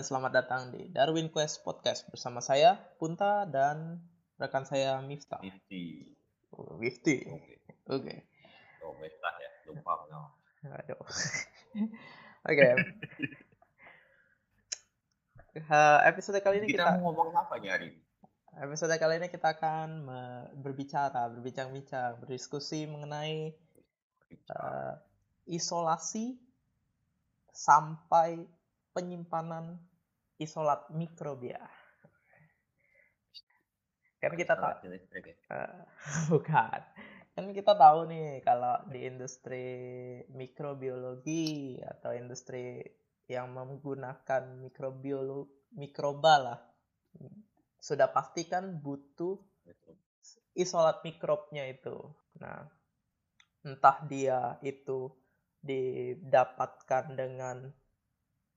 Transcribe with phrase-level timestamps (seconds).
[0.00, 4.00] Dan selamat datang di Darwin Quest Podcast bersama saya Punta dan
[4.40, 5.44] rekan saya Miftah.
[5.44, 6.16] Nifty.
[6.56, 7.20] Oh, Mifti.
[7.28, 7.60] Oke.
[7.84, 8.14] Oke.
[8.80, 9.50] Oh, Miftah ya.
[9.68, 10.40] Lupa no.
[10.72, 11.04] Aduh.
[12.48, 12.68] Oke.
[16.08, 18.00] Episode kali ini Kita, kita, mau ngomong apa nih hari ini?
[18.56, 20.08] episode kali ini kita akan
[20.64, 23.52] berbicara, berbincang-bincang, berdiskusi mengenai
[24.32, 24.94] eh,
[25.44, 26.40] isolasi
[27.52, 28.48] sampai
[28.96, 29.89] penyimpanan
[30.40, 31.60] isolat mikrobia.
[34.20, 34.88] Kan kita tahu.
[34.88, 35.36] Eh,
[36.32, 36.80] bukan.
[37.36, 39.64] Kan kita tahu nih kalau di industri
[40.32, 42.80] mikrobiologi atau industri
[43.30, 46.58] yang menggunakan mikrobiolo mikroba lah
[47.80, 49.40] sudah pasti kan butuh
[50.52, 51.96] isolat mikrobnya itu.
[52.42, 52.68] Nah,
[53.64, 55.08] entah dia itu
[55.60, 57.68] didapatkan dengan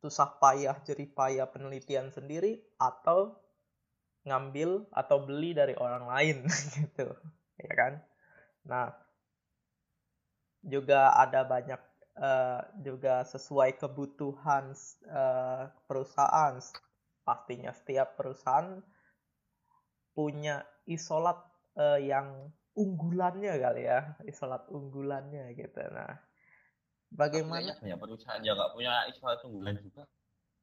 [0.04, 3.40] susah payah jerih payah penelitian sendiri atau
[4.28, 6.38] ngambil atau beli dari orang lain
[6.76, 7.08] gitu
[7.56, 7.94] ya kan?
[8.68, 8.92] Nah
[10.60, 11.80] juga ada banyak
[12.20, 14.76] eh, juga sesuai kebutuhan
[15.08, 16.60] eh, perusahaan.
[17.24, 18.84] Pastinya setiap perusahaan
[20.12, 21.40] punya isolat
[21.80, 25.80] eh, yang unggulannya kali ya isolat unggulannya gitu.
[25.96, 26.33] Nah
[27.22, 30.04] bagaimana banyak perusahaan yang nggak punya isolat unggulan juga.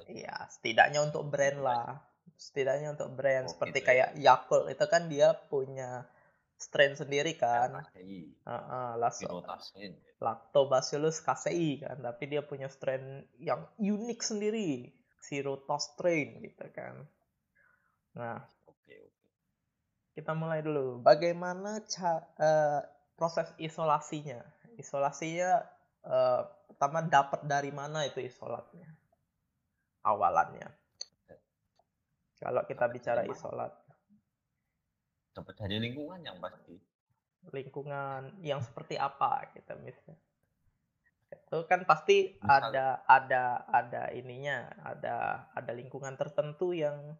[0.08, 1.86] Iya, setidaknya untuk brand lah.
[2.40, 3.88] Setidaknya untuk brand Oh, seperti gitu ya.
[3.88, 5.90] kayak Yakult itu kan dia punya
[6.64, 7.70] strain sendiri kan.
[9.02, 9.92] Las- Pirotasin.
[10.20, 14.92] Lactobacillus casei kan, tapi dia punya strain yang unik sendiri,
[15.24, 16.94] Sirotos strain gitu kan.
[18.14, 19.16] Nah, Oke, oke.
[20.16, 21.00] kita mulai dulu.
[21.00, 22.80] Bagaimana ca- eh,
[23.18, 24.40] proses isolasinya?
[24.76, 25.50] Isolasinya
[26.02, 28.88] eh, pertama dapat dari mana itu isolatnya?
[30.00, 30.68] Awalannya.
[32.40, 33.68] Kalau kita bicara isolat,
[35.30, 36.74] Dapat dari lingkungan yang pasti.
[37.52, 40.20] lingkungan yang seperti apa gitu misalnya.
[41.30, 47.16] Itu kan pasti Misal- ada ada ada ininya, ada ada lingkungan tertentu yang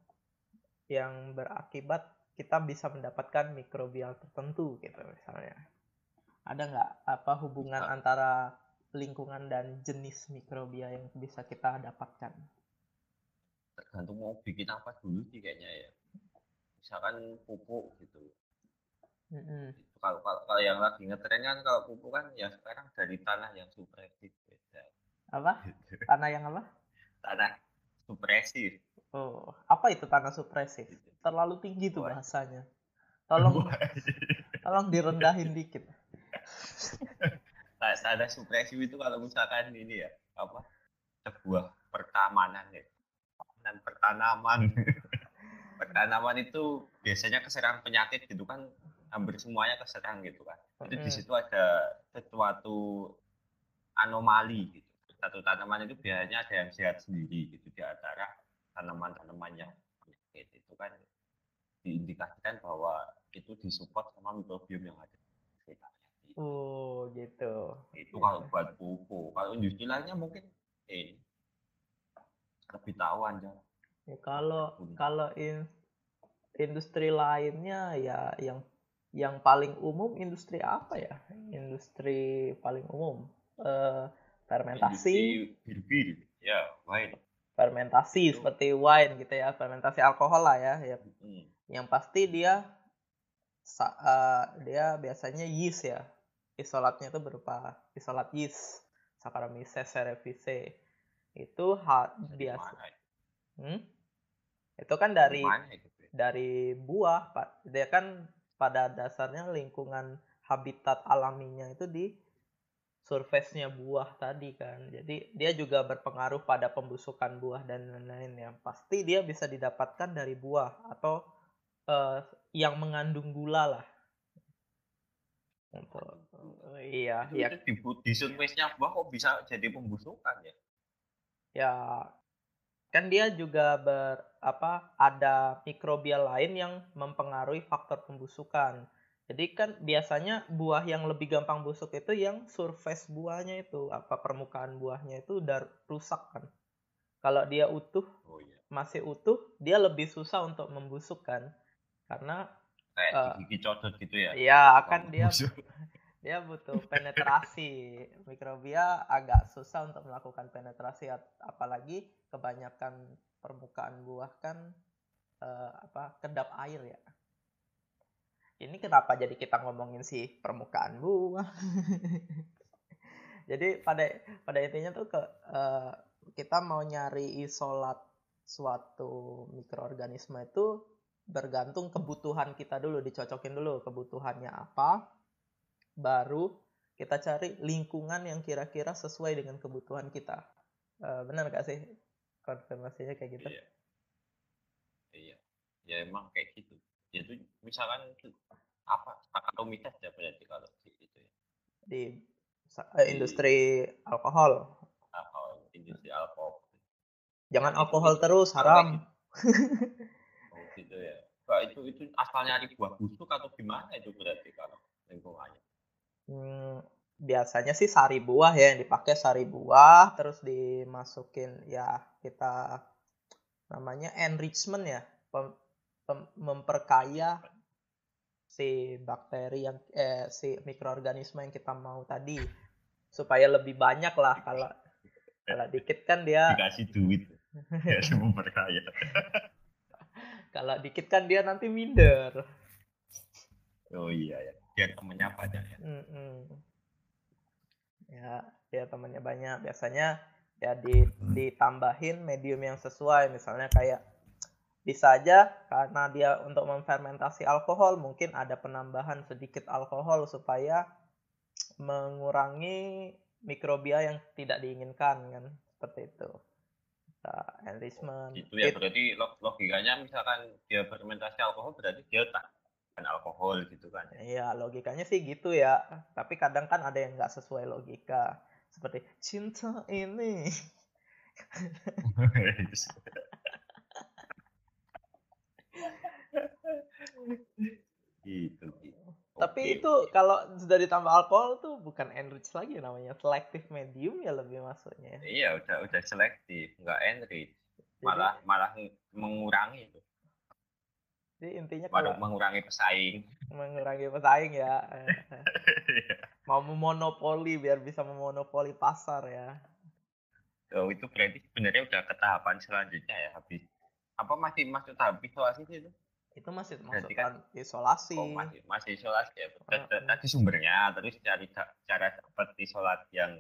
[0.90, 2.04] yang berakibat
[2.34, 5.54] kita bisa mendapatkan mikrobial tertentu gitu misalnya.
[6.44, 8.56] Ada nggak apa hubungan antara
[8.90, 12.34] lingkungan dan jenis mikrobia yang bisa kita dapatkan?
[13.78, 15.90] Tergantung mau bikin apa dulu sih kayaknya ya.
[16.82, 18.18] Misalkan pupuk gitu.
[19.30, 19.70] Mm-mm.
[19.70, 23.50] Itu kalau, kalau, kalau yang lagi ngetren kan kalau pupuk kan ya sekarang dari tanah
[23.54, 24.82] yang supresif beda.
[25.38, 25.62] Apa?
[26.10, 26.66] Tanah yang apa?
[27.22, 27.50] Tanah
[28.10, 28.82] supresif.
[29.14, 30.86] Oh, apa itu tanah supresif?
[31.22, 32.62] Terlalu tinggi tuh bahasanya.
[33.26, 33.66] Tolong
[34.66, 35.86] tolong direndahin dikit.
[37.80, 40.60] Ta- tanah supresif itu kalau misalkan ini ya apa?
[41.24, 42.84] Sebuah pertamanan ya.
[43.41, 44.60] Pertamanan pertanaman.
[45.80, 48.69] Pertanaman itu biasanya keserang penyakit gitu kan.
[49.08, 50.60] Hampir semuanya keserang gitu kan.
[50.84, 53.08] Itu di situ ada sesuatu
[53.96, 54.90] anomali gitu.
[55.16, 57.72] Satu tanaman itu biasanya ada yang sehat sendiri gitu.
[57.72, 58.28] Di antara
[58.76, 59.72] tanaman-tanaman yang
[60.04, 60.92] penyakit itu kan
[61.80, 65.32] diindikasikan bahwa itu disupport sama mikrobiom yang ada di
[65.64, 66.00] sekitarnya
[66.38, 67.74] Oh, gitu.
[67.94, 70.46] itu kalau buat pupuk kalau industri lainnya mungkin
[70.88, 71.18] eh
[72.74, 73.50] lebih tahu aja
[74.08, 74.96] Ya, kalau Hmm.
[74.98, 75.69] kalau in-
[76.58, 78.58] industri lainnya ya yang
[79.14, 81.14] yang paling umum industri apa ya?
[81.54, 83.28] Industri paling umum
[83.62, 84.04] eh,
[84.50, 85.54] fermentasi,
[85.86, 86.08] bir
[86.42, 86.58] ya
[86.90, 87.14] wine
[87.54, 88.40] fermentasi Itu.
[88.40, 90.74] seperti wine gitu ya, fermentasi alkohol lah ya.
[90.82, 90.96] ya.
[91.22, 92.66] Hmm, Yang pasti dia
[93.62, 96.02] sa- eh, dia biasanya yeast ya.
[96.60, 98.84] Isolatnya itu berupa isolat yeast,
[99.16, 100.76] Saccharomyces cerevisiae.
[101.32, 102.76] Itu ha- dari biasa.
[103.56, 103.81] Hmm?
[104.76, 105.44] Itu kan dari
[106.12, 107.49] dari buah, Pak.
[107.69, 108.29] Dia kan
[108.61, 112.12] pada dasarnya lingkungan habitat alaminya itu di
[113.11, 114.93] surface-nya buah tadi kan.
[114.93, 118.50] Jadi dia juga berpengaruh pada pembusukan buah dan lain-lain ya.
[118.61, 121.25] Pasti dia bisa didapatkan dari buah atau
[121.88, 122.20] eh,
[122.55, 123.87] yang mengandung gula lah.
[125.72, 126.11] Untuk
[126.81, 127.72] iya, itu, ya itu di,
[128.06, 130.55] di surface-nya buah kok bisa jadi pembusukan ya
[131.55, 131.70] ya
[132.94, 138.88] kan dia juga ber apa ada mikrobial lain yang mempengaruhi faktor pembusukan.
[139.31, 144.75] Jadi kan biasanya buah yang lebih gampang busuk itu yang surface buahnya itu apa permukaan
[144.82, 146.44] buahnya itu udah rusak kan.
[147.25, 151.52] Kalau dia utuh oh iya masih utuh dia lebih susah untuk membusuk kan.
[152.11, 152.50] Karena
[153.00, 154.31] kayak Eh, digigit codot gitu ya?
[154.37, 155.56] ya akan dia Busuk.
[156.25, 158.05] dia butuh penetrasi.
[158.29, 161.08] Mikrobia agak susah untuk melakukan penetrasi
[161.41, 163.00] apalagi kebanyakan
[163.41, 164.56] permukaan buah kan
[165.41, 167.00] uh, apa kedap air ya.
[168.61, 171.49] Ini kenapa jadi kita ngomongin sih permukaan buah?
[173.50, 174.06] Jadi pada
[174.46, 175.19] pada intinya tuh ke
[175.50, 175.91] uh,
[176.38, 177.99] kita mau nyari isolat
[178.46, 180.79] suatu mikroorganisme itu
[181.31, 185.06] bergantung kebutuhan kita dulu dicocokin dulu kebutuhannya apa
[185.94, 186.50] baru
[187.00, 190.44] kita cari lingkungan yang kira-kira sesuai dengan kebutuhan kita.
[191.00, 191.81] Uh, benar gak sih
[192.44, 193.49] konfirmasinya kayak gitu?
[193.49, 193.65] Iya.
[195.17, 195.37] Iya.
[195.88, 196.77] Ya emang kayak gitu.
[197.17, 198.29] Ya itu misalkan itu
[198.85, 201.31] apa akatomitas ya berarti kalau di itu ya.
[201.88, 202.03] Di
[203.09, 204.69] industri di, alkohol.
[205.17, 206.61] Alkohol, industri alkohol.
[207.49, 209.00] Jangan nah, alkohol terus haram.
[209.00, 209.09] Gitu.
[210.53, 211.17] oh gitu ya.
[211.50, 214.79] Nah, itu itu asalnya dari buah busuk atau gimana itu berarti kalau
[215.11, 215.62] lingkungannya?
[216.31, 216.79] Hmm,
[217.19, 222.79] biasanya sih sari buah ya yang dipakai sari buah terus dimasukin ya kita
[223.67, 225.02] namanya enrichment ya
[225.35, 225.50] pem,
[226.06, 227.43] pem, memperkaya
[228.46, 232.38] si bakteri yang eh, si mikroorganisme yang kita mau tadi
[233.11, 234.70] supaya lebih banyak lah kalau
[235.44, 237.26] kalau dikit kan dia dikasih duit
[237.91, 238.81] ya memperkaya
[240.50, 242.43] kalau dikit kan dia nanti minder.
[243.94, 244.55] Oh iya ya.
[244.75, 245.79] Biar temennya banyak ya?
[245.79, 246.37] Mm -mm.
[248.11, 248.32] ya
[248.70, 249.56] dia temennya banyak.
[249.67, 250.19] Biasanya
[250.58, 253.31] ya di, ditambahin medium yang sesuai.
[253.31, 254.02] Misalnya kayak
[254.82, 260.87] bisa aja karena dia untuk memfermentasi alkohol mungkin ada penambahan sedikit alkohol supaya
[261.79, 263.14] mengurangi
[263.46, 265.44] mikrobia yang tidak diinginkan kan?
[265.79, 266.31] Seperti itu
[267.20, 272.49] nah, enrichment itu ya berarti logikanya misalkan dia fermentasi alkohol berarti dia tak
[273.00, 275.81] alkohol gitu kan iya logikanya sih gitu ya.
[276.12, 278.44] Tapi kadang kan ada yang nggak sesuai logika.
[278.69, 280.44] Seperti cinta ini.
[288.20, 289.00] Gitu, gitu.
[289.38, 289.75] Tapi okay.
[289.79, 295.23] itu kalau sudah ditambah alkohol tuh bukan enrich lagi namanya, selective medium ya lebih maksudnya.
[295.23, 297.55] Iya, udah udah selektif, nggak enrich.
[298.03, 298.71] Malah Jadi, malah
[299.15, 300.00] mengurangi itu.
[301.41, 303.25] Jadi intinya kalau mengurangi pesaing.
[303.49, 304.85] Mengurangi pesaing ya.
[306.49, 309.56] Mau memonopoli biar bisa memonopoli pasar ya.
[310.77, 313.65] Oh, itu berarti sebenarnya udah ke tahapan selanjutnya ya habis.
[314.21, 315.91] Apa masih masuk tahap sih itu?
[316.40, 318.16] Itu masih masuk kan, isolasi.
[318.16, 319.48] Oh, masih masih isolasi ya.
[319.84, 321.46] Tadi sumbernya terus cari
[321.84, 323.37] cara dapat isolat yang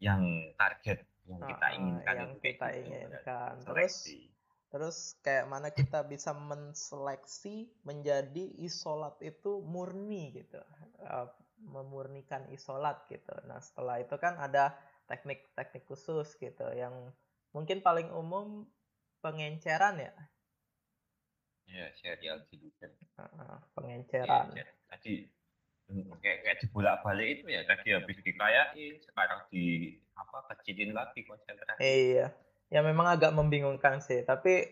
[0.00, 0.22] yang
[0.58, 3.54] target yang kita inginkan yang kita gitu, inginkan.
[3.62, 3.94] Terus
[4.72, 10.64] Terus kayak mana kita bisa menseleksi menjadi isolat itu murni gitu.
[10.96, 11.28] Uh,
[11.60, 13.36] memurnikan isolat gitu.
[13.44, 14.72] Nah, setelah itu kan ada
[15.06, 17.12] teknik-teknik khusus gitu yang
[17.52, 18.64] mungkin paling umum
[19.20, 20.16] pengenceran ya.
[21.70, 22.90] Ya, serial dilution.
[23.16, 24.52] Uh, pengenceran.
[24.54, 25.30] Ya, tadi
[25.88, 31.80] hmm, kayak kayak dibolak-balik itu ya tadi habis dikayain sekarang di apa kecilin lagi konsentrasi.
[31.80, 32.32] Iya
[32.72, 34.64] ya memang agak membingungkan sih tapi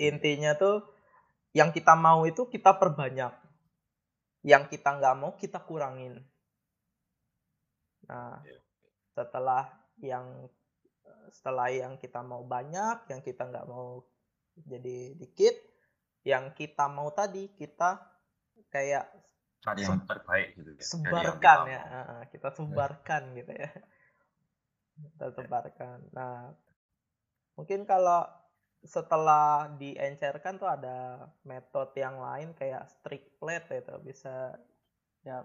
[0.00, 0.88] intinya tuh
[1.52, 3.28] yang kita mau itu kita perbanyak
[4.40, 6.24] yang kita nggak mau kita kurangin
[8.08, 8.40] nah
[9.12, 9.68] setelah
[10.00, 10.48] yang
[11.28, 14.00] setelah yang kita mau banyak yang kita nggak mau
[14.64, 15.60] jadi dikit
[16.26, 18.02] yang kita mau tadi kita
[18.74, 19.06] kayak
[19.62, 20.82] cari yang terbaik gitu ya.
[20.82, 21.82] sebarkan ya.
[22.34, 23.70] Kita sebarkan gitu ya.
[25.14, 25.98] Kita sebarkan.
[26.10, 26.50] Nah
[27.56, 28.22] Mungkin kalau
[28.86, 34.54] setelah diencerkan tuh ada metode yang lain kayak strict plate itu bisa
[35.26, 35.42] ya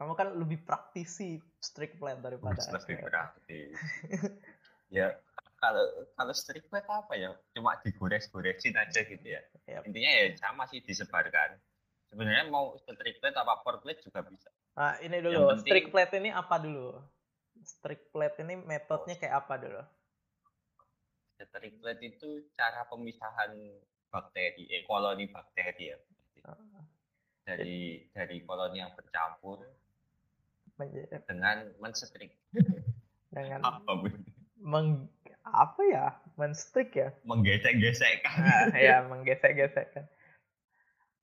[0.00, 3.76] kamu kan lebih praktisi strict plate daripada lebih praktis.
[4.88, 5.12] Ya
[5.60, 5.84] kalau
[6.16, 7.30] kalau strict plate apa ya?
[7.52, 9.40] Cuma digores-goresin aja gitu ya.
[9.68, 9.86] Yep.
[9.86, 11.60] intinya ya sama sih disebarkan.
[12.10, 14.50] Sebenarnya mau strict plate apa plate juga bisa.
[14.74, 16.98] Nah ini dulu penting, strict plate ini apa dulu?
[17.60, 19.82] Strict plate ini metodenya kayak apa dulu?
[21.48, 23.56] Triplet itu cara pemisahan
[24.12, 25.98] bakteri, eh, koloni bakteri ya.
[27.48, 29.64] Dari dari koloni yang bercampur
[31.24, 32.36] dengan menstrik.
[33.32, 33.60] Dengan
[34.60, 35.08] Meng,
[35.52, 36.06] apa ya?
[36.38, 37.12] Menstrik ya?
[37.26, 38.36] Menggesek-gesekkan.
[38.40, 40.08] Nah, ya, menggesek-gesekkan.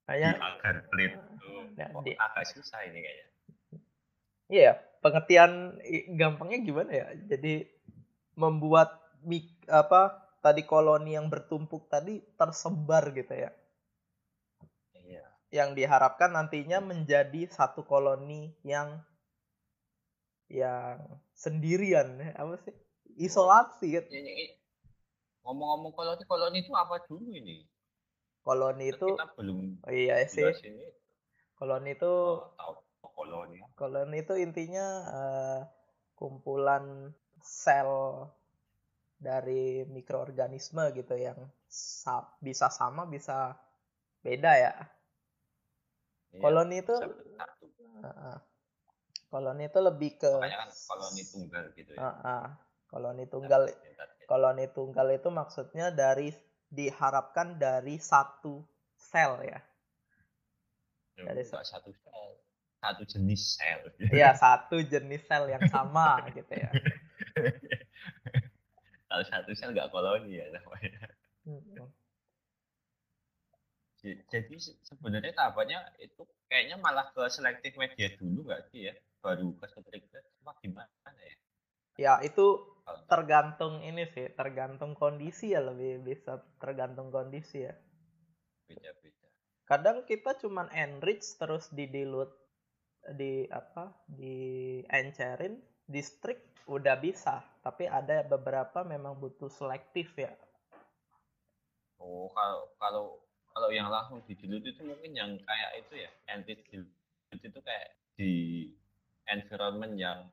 [0.08, 1.20] Hanya agar itu
[1.76, 3.28] ya, di, agak susah ini kayaknya.
[4.48, 4.72] Iya,
[5.04, 5.76] pengertian
[6.16, 7.08] gampangnya gimana ya?
[7.28, 7.68] Jadi
[8.40, 8.96] membuat
[9.28, 13.52] mik, apa tadi koloni yang bertumpuk tadi tersebar gitu ya.
[14.96, 15.24] Iya.
[15.52, 19.00] yang diharapkan nantinya menjadi satu koloni yang
[20.48, 21.00] yang
[21.36, 22.76] sendirian apa sih
[23.18, 24.56] isolasi ini-
[25.44, 27.58] Ngomong-ngomong koloni, koloni itu apa dulu ini?
[28.46, 30.86] koloni Kan itu kita belum oh iya sih ini.
[31.58, 32.74] koloni itu Oh, tahu
[33.16, 33.60] koloni.
[33.80, 34.86] koloni itu intinya
[35.20, 35.60] eh,
[36.20, 36.84] kumpulan
[37.62, 37.92] sel
[39.28, 41.38] dari mikroorganisme gitu yang
[41.70, 43.38] sa- bisa sama bisa
[44.26, 44.74] beda ya
[46.34, 46.96] Iya, koloni itu.
[48.04, 48.38] Heeh.
[49.32, 52.04] koloni itu lebih ke Makanya kan koloni tunggal gitu ya.
[52.04, 52.46] Heeh.
[52.92, 53.64] Koloni tunggal
[54.28, 56.32] koloni tunggal itu maksudnya dari
[56.68, 58.64] diharapkan dari satu
[58.98, 59.60] sel ya
[61.18, 62.28] dari Dari satu sel,
[62.84, 63.80] satu jenis sel.
[64.14, 66.70] Iya satu jenis sel yang sama gitu ya
[69.08, 71.08] Kalau satu sel nggak koloni ya namanya.
[74.32, 78.94] Jadi se- sebenarnya tahapannya itu kayaknya malah ke selektif media dulu nggak sih ya?
[79.24, 79.66] Baru ke
[80.46, 81.36] apa gimana ya?
[81.98, 82.77] ya itu
[83.08, 87.76] tergantung ini sih tergantung kondisi ya lebih bisa tergantung kondisi ya.
[88.68, 89.28] Beda-beda.
[89.68, 92.36] kadang kita cuman enrich terus di dilute
[93.16, 97.40] di apa di encerin di strict udah bisa.
[97.64, 100.32] Tapi ada beberapa memang butuh selektif ya.
[102.00, 103.06] Oh, kalau kalau
[103.56, 107.90] kalau yang langsung di dilute itu mungkin yang kayak itu ya, anti dilute itu kayak
[108.20, 108.32] di
[109.28, 110.30] environment yang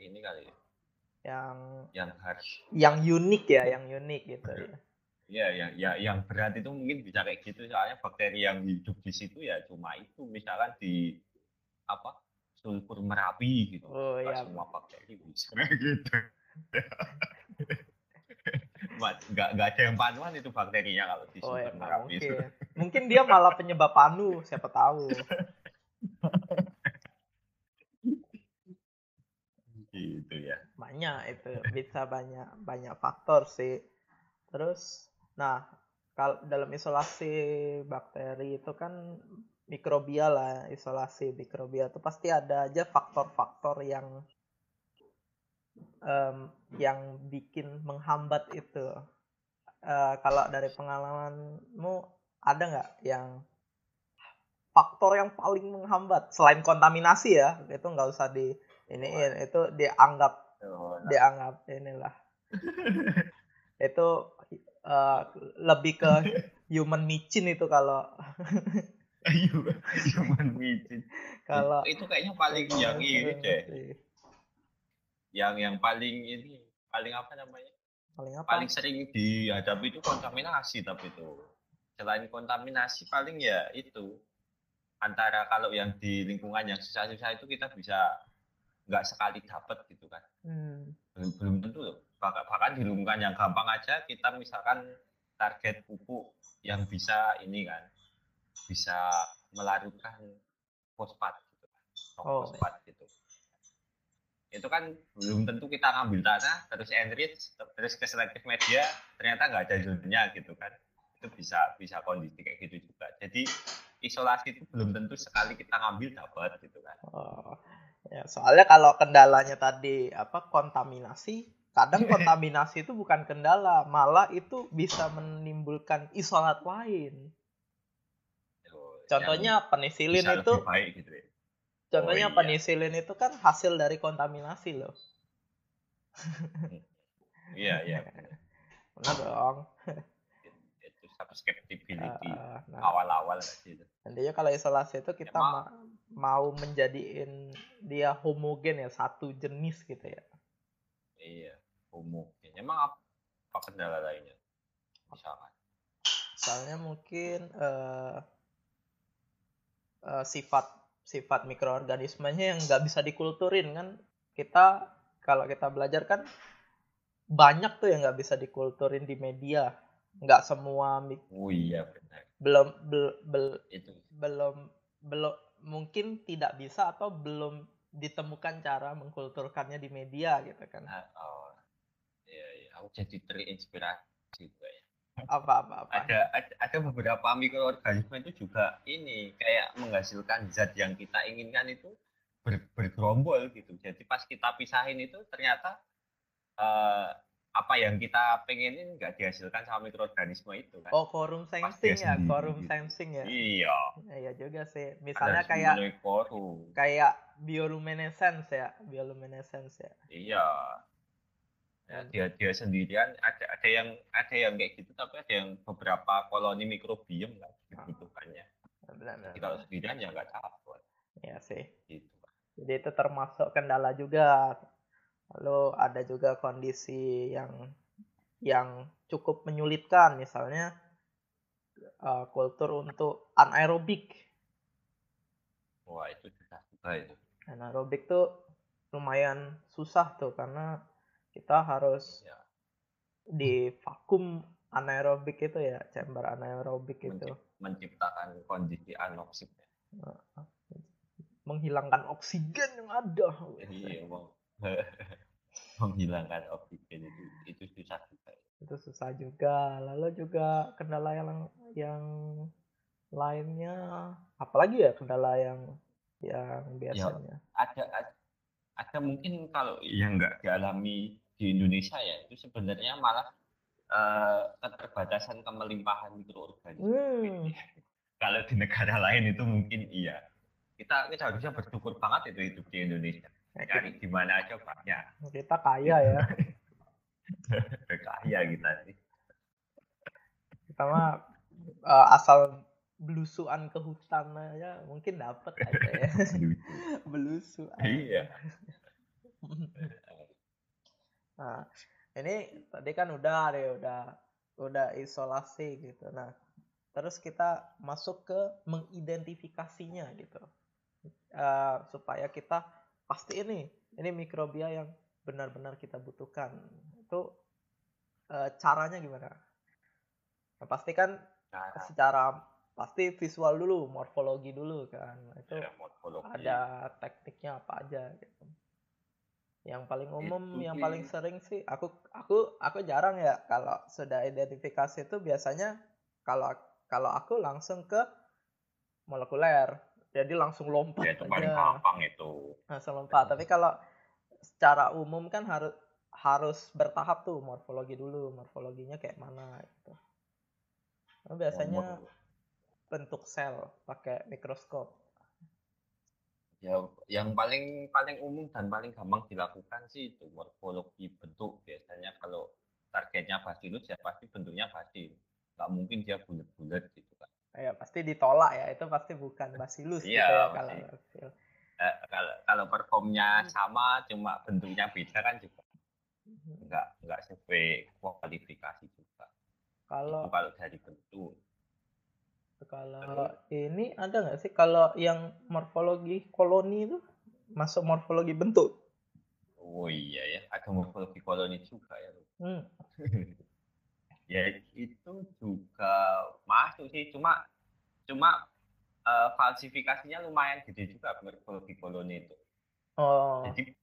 [0.00, 0.54] ini kali ya,
[1.24, 1.56] yang
[1.96, 2.60] yang harsh.
[2.70, 4.76] yang unik ya yang unik gitu ya
[5.24, 9.08] Iya, yang ya, yang berat itu mungkin bisa kayak gitu soalnya bakteri yang hidup di
[9.08, 11.16] situ ya cuma itu misalkan di
[11.88, 12.20] apa
[12.60, 13.88] sulfur merapi gitu.
[13.88, 16.12] oh ya semua bakteri bisa gitu.
[19.00, 22.28] Nggak nggak ada yang panuan itu bakterinya kalau di oh sulfur nggak merapi itu.
[22.28, 25.08] mungkin mungkin dia malah penyebab panu siapa tahu
[29.94, 30.58] Gitu ya.
[30.84, 33.80] Banyak itu bisa banyak banyak faktor sih.
[34.52, 35.64] Terus nah
[36.12, 37.32] kalau dalam isolasi
[37.88, 39.18] bakteri itu kan
[39.64, 44.22] mikrobial lah isolasi mikrobial itu pasti ada aja faktor-faktor yang
[46.04, 48.92] em, yang bikin menghambat itu.
[49.84, 51.94] Eh, kalau dari pengalamanmu
[52.44, 53.40] ada nggak yang
[54.76, 56.30] faktor yang paling menghambat?
[56.30, 58.52] Selain kontaminasi ya itu nggak usah di
[58.92, 59.08] ini
[59.40, 60.43] itu dianggap
[61.08, 62.14] dianggap inilah.
[63.88, 64.08] Itu
[64.84, 65.20] eh,
[65.60, 66.12] lebih ke
[66.72, 68.06] human micin itu kalau.
[69.24, 69.56] Ayo,
[70.12, 71.00] cuman micin.
[71.48, 73.96] kalau itu kayaknya paling yang ini deh,
[75.32, 76.60] yang yang paling ini
[76.92, 77.72] paling apa namanya?
[78.14, 78.48] paling apa?
[78.52, 81.40] Paling sering dihadapi itu kontaminasi tapi itu.
[81.96, 84.18] Selain kontaminasi paling ya itu.
[85.00, 87.96] Antara kalau yang di lingkungan yang susah-susah itu kita bisa
[88.84, 90.22] nggak sekali dapat gitu kan.
[90.44, 91.96] Hmm, Belum, belum tentu loh.
[92.20, 94.84] Bahkan, bahkan di lingkungan yang gampang aja kita misalkan
[95.36, 96.32] target pupuk
[96.64, 97.84] yang bisa ini kan
[98.64, 98.96] bisa
[99.52, 100.16] melarutkan
[100.96, 101.82] fosfat gitu kan.
[102.24, 103.04] Oh, fosfat gitu.
[104.54, 107.36] Itu kan belum tentu kita ngambil tanah terus enrich
[107.74, 108.86] terus ke selective media
[109.18, 110.70] ternyata nggak ada zonanya gitu kan.
[111.18, 113.10] Itu bisa bisa kondisi kayak gitu juga.
[113.18, 113.44] Jadi
[114.04, 116.96] isolasi itu belum tentu sekali kita ngambil dapat gitu kan.
[117.10, 117.56] oh,
[118.14, 125.10] ya soalnya kalau kendalanya tadi apa kontaminasi kadang kontaminasi itu bukan kendala malah itu bisa
[125.10, 127.34] menimbulkan isolat lain
[128.64, 131.26] yang contohnya penisilin itu baik gitu ya.
[131.90, 132.36] contohnya iya.
[132.38, 134.94] penisilin itu kan hasil dari kontaminasi loh
[137.54, 137.98] Iya, iya.
[138.94, 139.56] benar dong
[140.82, 143.82] Itu susceptibility Eh, nah awal-awal gitu.
[144.06, 145.70] Nantinya kalau isolasi itu kita ma-
[146.12, 147.52] mau menjadiin
[147.84, 150.22] dia homogen ya satu jenis gitu ya.
[151.18, 151.54] Iya,
[151.88, 152.52] homogen.
[152.54, 152.96] Emang apa,
[153.52, 154.36] apa kendala lainnya?
[155.08, 155.52] Misalkan.
[156.36, 158.18] Soalnya mungkin eh,
[160.04, 160.66] eh, sifat
[161.04, 163.88] sifat mikroorganismenya yang nggak bisa dikulturin kan
[164.32, 164.88] kita
[165.20, 166.24] kalau kita belajar kan
[167.28, 169.72] banyak tuh yang nggak bisa dikulturin di media
[170.20, 172.22] nggak semua mik- Oh iya benar.
[172.40, 173.92] belum bel- bel- Itu.
[174.16, 174.56] belum
[175.04, 175.34] belum
[175.64, 181.54] mungkin tidak bisa atau belum ditemukan cara mengkulturkannya di media gitu kan Nah, oh,
[182.26, 182.70] iya, iya.
[182.82, 184.04] Aku jadi terinspirasi
[184.50, 184.82] juga ya.
[185.30, 190.98] apa apa apa Ada, ada ada beberapa mikroorganisme itu juga ini kayak menghasilkan zat yang
[190.98, 191.94] kita inginkan itu
[192.42, 193.78] ber, bergerombol gitu.
[193.78, 195.78] Jadi pas kita pisahin itu ternyata
[196.58, 197.10] eh,
[197.54, 200.90] apa yang kita pengenin nggak dihasilkan sama mikroorganisme itu kan.
[200.90, 203.24] Oh, quorum sensing ya, quorum sensing ya.
[203.24, 203.78] Iya.
[204.10, 204.98] Iya juga sih.
[205.06, 205.78] Misalnya kayak
[206.74, 209.92] kayak bioluminescence ya, bioluminescence ya.
[210.10, 210.46] Iya.
[211.84, 216.26] Ya, dia dia sendirian ada ada yang ada yang kayak gitu tapi ada yang beberapa
[216.32, 218.44] koloni mikrobiom lah dibutuhkannya.
[218.98, 220.80] Benar, Jadi kalau sendirian ya nggak dapat.
[221.22, 221.62] Iya sih.
[221.86, 222.08] Gitu.
[222.58, 224.58] Jadi itu termasuk kendala juga
[225.34, 227.74] Lalu ada juga kondisi yang
[228.44, 230.76] yang cukup menyulitkan, misalnya
[232.04, 234.14] uh, kultur untuk anaerobik.
[235.88, 236.60] Wah itu susah
[237.00, 237.14] itu.
[237.48, 238.30] Anaerobik tuh
[238.94, 240.80] lumayan susah tuh karena
[241.34, 242.38] kita harus ya.
[243.26, 247.32] di vakum anaerobik itu ya, chamber anaerobik itu.
[247.58, 249.50] Menciptakan kondisi anoksik.
[251.44, 253.28] Menghilangkan oksigen yang ada.
[253.68, 254.04] Iya,
[255.80, 258.30] menghilangkan oksigen itu itu susah juga.
[258.62, 259.82] Itu susah juga.
[259.82, 261.28] Lalu juga kendala yang
[261.74, 262.02] yang
[263.14, 263.74] lainnya
[264.42, 265.60] apalagi ya kendala yang
[266.18, 267.36] yang ya, biasanya?
[267.38, 268.10] ya, ada, ada
[268.74, 273.26] ada mungkin kalau yang nggak dialami di Indonesia ya itu sebenarnya malah
[273.94, 277.54] uh, keterbatasan kemelimpahan mikroorganisme hmm.
[278.22, 280.18] kalau di negara lain itu mungkin iya.
[280.74, 285.30] Kita kita harusnya bersyukur banget itu hidup di Indonesia Cari di mana aja banyak.
[285.30, 286.20] Kita kaya ya.
[288.06, 288.94] kaya kita sih.
[290.66, 291.22] Kita mah
[291.86, 292.66] uh, asal
[292.98, 296.10] belusuan ke hutan aja mungkin dapat aja ya.
[297.10, 297.70] Belusu.
[297.78, 298.26] Iya.
[301.38, 301.62] nah,
[302.18, 304.02] ini tadi kan udah deh, udah
[304.58, 306.10] udah isolasi gitu.
[306.10, 306.34] Nah,
[306.90, 310.42] terus kita masuk ke mengidentifikasinya gitu.
[311.34, 312.64] Uh, supaya kita
[313.04, 313.64] pasti ini
[313.98, 314.88] ini mikrobia yang
[315.24, 316.52] benar-benar kita butuhkan.
[317.00, 317.32] Itu
[318.28, 319.30] e, caranya gimana?
[320.60, 321.16] Nah, pasti kan
[321.48, 321.80] Cara.
[321.86, 322.24] secara
[322.74, 325.16] pasti visual dulu morfologi dulu kan.
[325.40, 325.70] Itu ya,
[326.26, 328.44] ada tekniknya apa aja gitu.
[329.64, 334.20] Yang paling umum itu yang paling sering sih aku aku aku jarang ya kalau sudah
[334.28, 335.80] identifikasi itu biasanya
[336.20, 336.52] kalau
[336.84, 338.04] kalau aku langsung ke
[339.08, 339.80] molekuler
[340.14, 342.54] jadi langsung lompat ya, itu paling gampang itu.
[342.70, 343.34] Langsung lompat.
[343.34, 343.74] Tapi kalau
[344.38, 345.74] secara umum kan harus
[346.14, 348.30] harus bertahap tuh morfologi dulu.
[348.30, 349.92] Morfologinya kayak mana gitu.
[351.26, 352.06] Nah, biasanya oh,
[352.86, 354.94] bentuk sel pakai mikroskop.
[356.62, 356.78] Ya
[357.10, 361.58] yang paling paling umum dan paling gampang dilakukan sih itu morfologi bentuk.
[361.66, 362.54] Biasanya kalau
[362.94, 365.18] targetnya bacillus ya pasti bentuknya bacillus
[365.54, 367.13] nggak mungkin dia bulat-bulat gitu
[367.54, 368.66] ya pasti ditolak ya.
[368.74, 370.74] Itu pasti bukan basilus iya, gitu ya kalau
[371.80, 375.62] uh, kalau kalau performnya sama cuma bentuknya beda kan juga
[376.64, 377.66] nggak nggak sesuai
[378.00, 379.26] kualifikasi juga.
[379.86, 381.32] Kalau itu kalau dari bentuk.
[382.64, 384.50] Kalau ini ada nggak sih?
[384.56, 386.98] Kalau yang morfologi koloni itu
[387.52, 388.80] masuk morfologi bentuk?
[389.60, 392.10] Oh iya ya ada morfologi koloni juga ya.
[392.40, 392.62] Hmm.
[394.28, 394.40] ya
[394.72, 395.94] itu juga
[396.48, 397.44] masuk sih cuma
[398.08, 398.48] cuma
[399.04, 402.36] uh, falsifikasinya lumayan gede juga morfologi koloni itu
[402.96, 403.44] oh.
[403.52, 403.76] jadi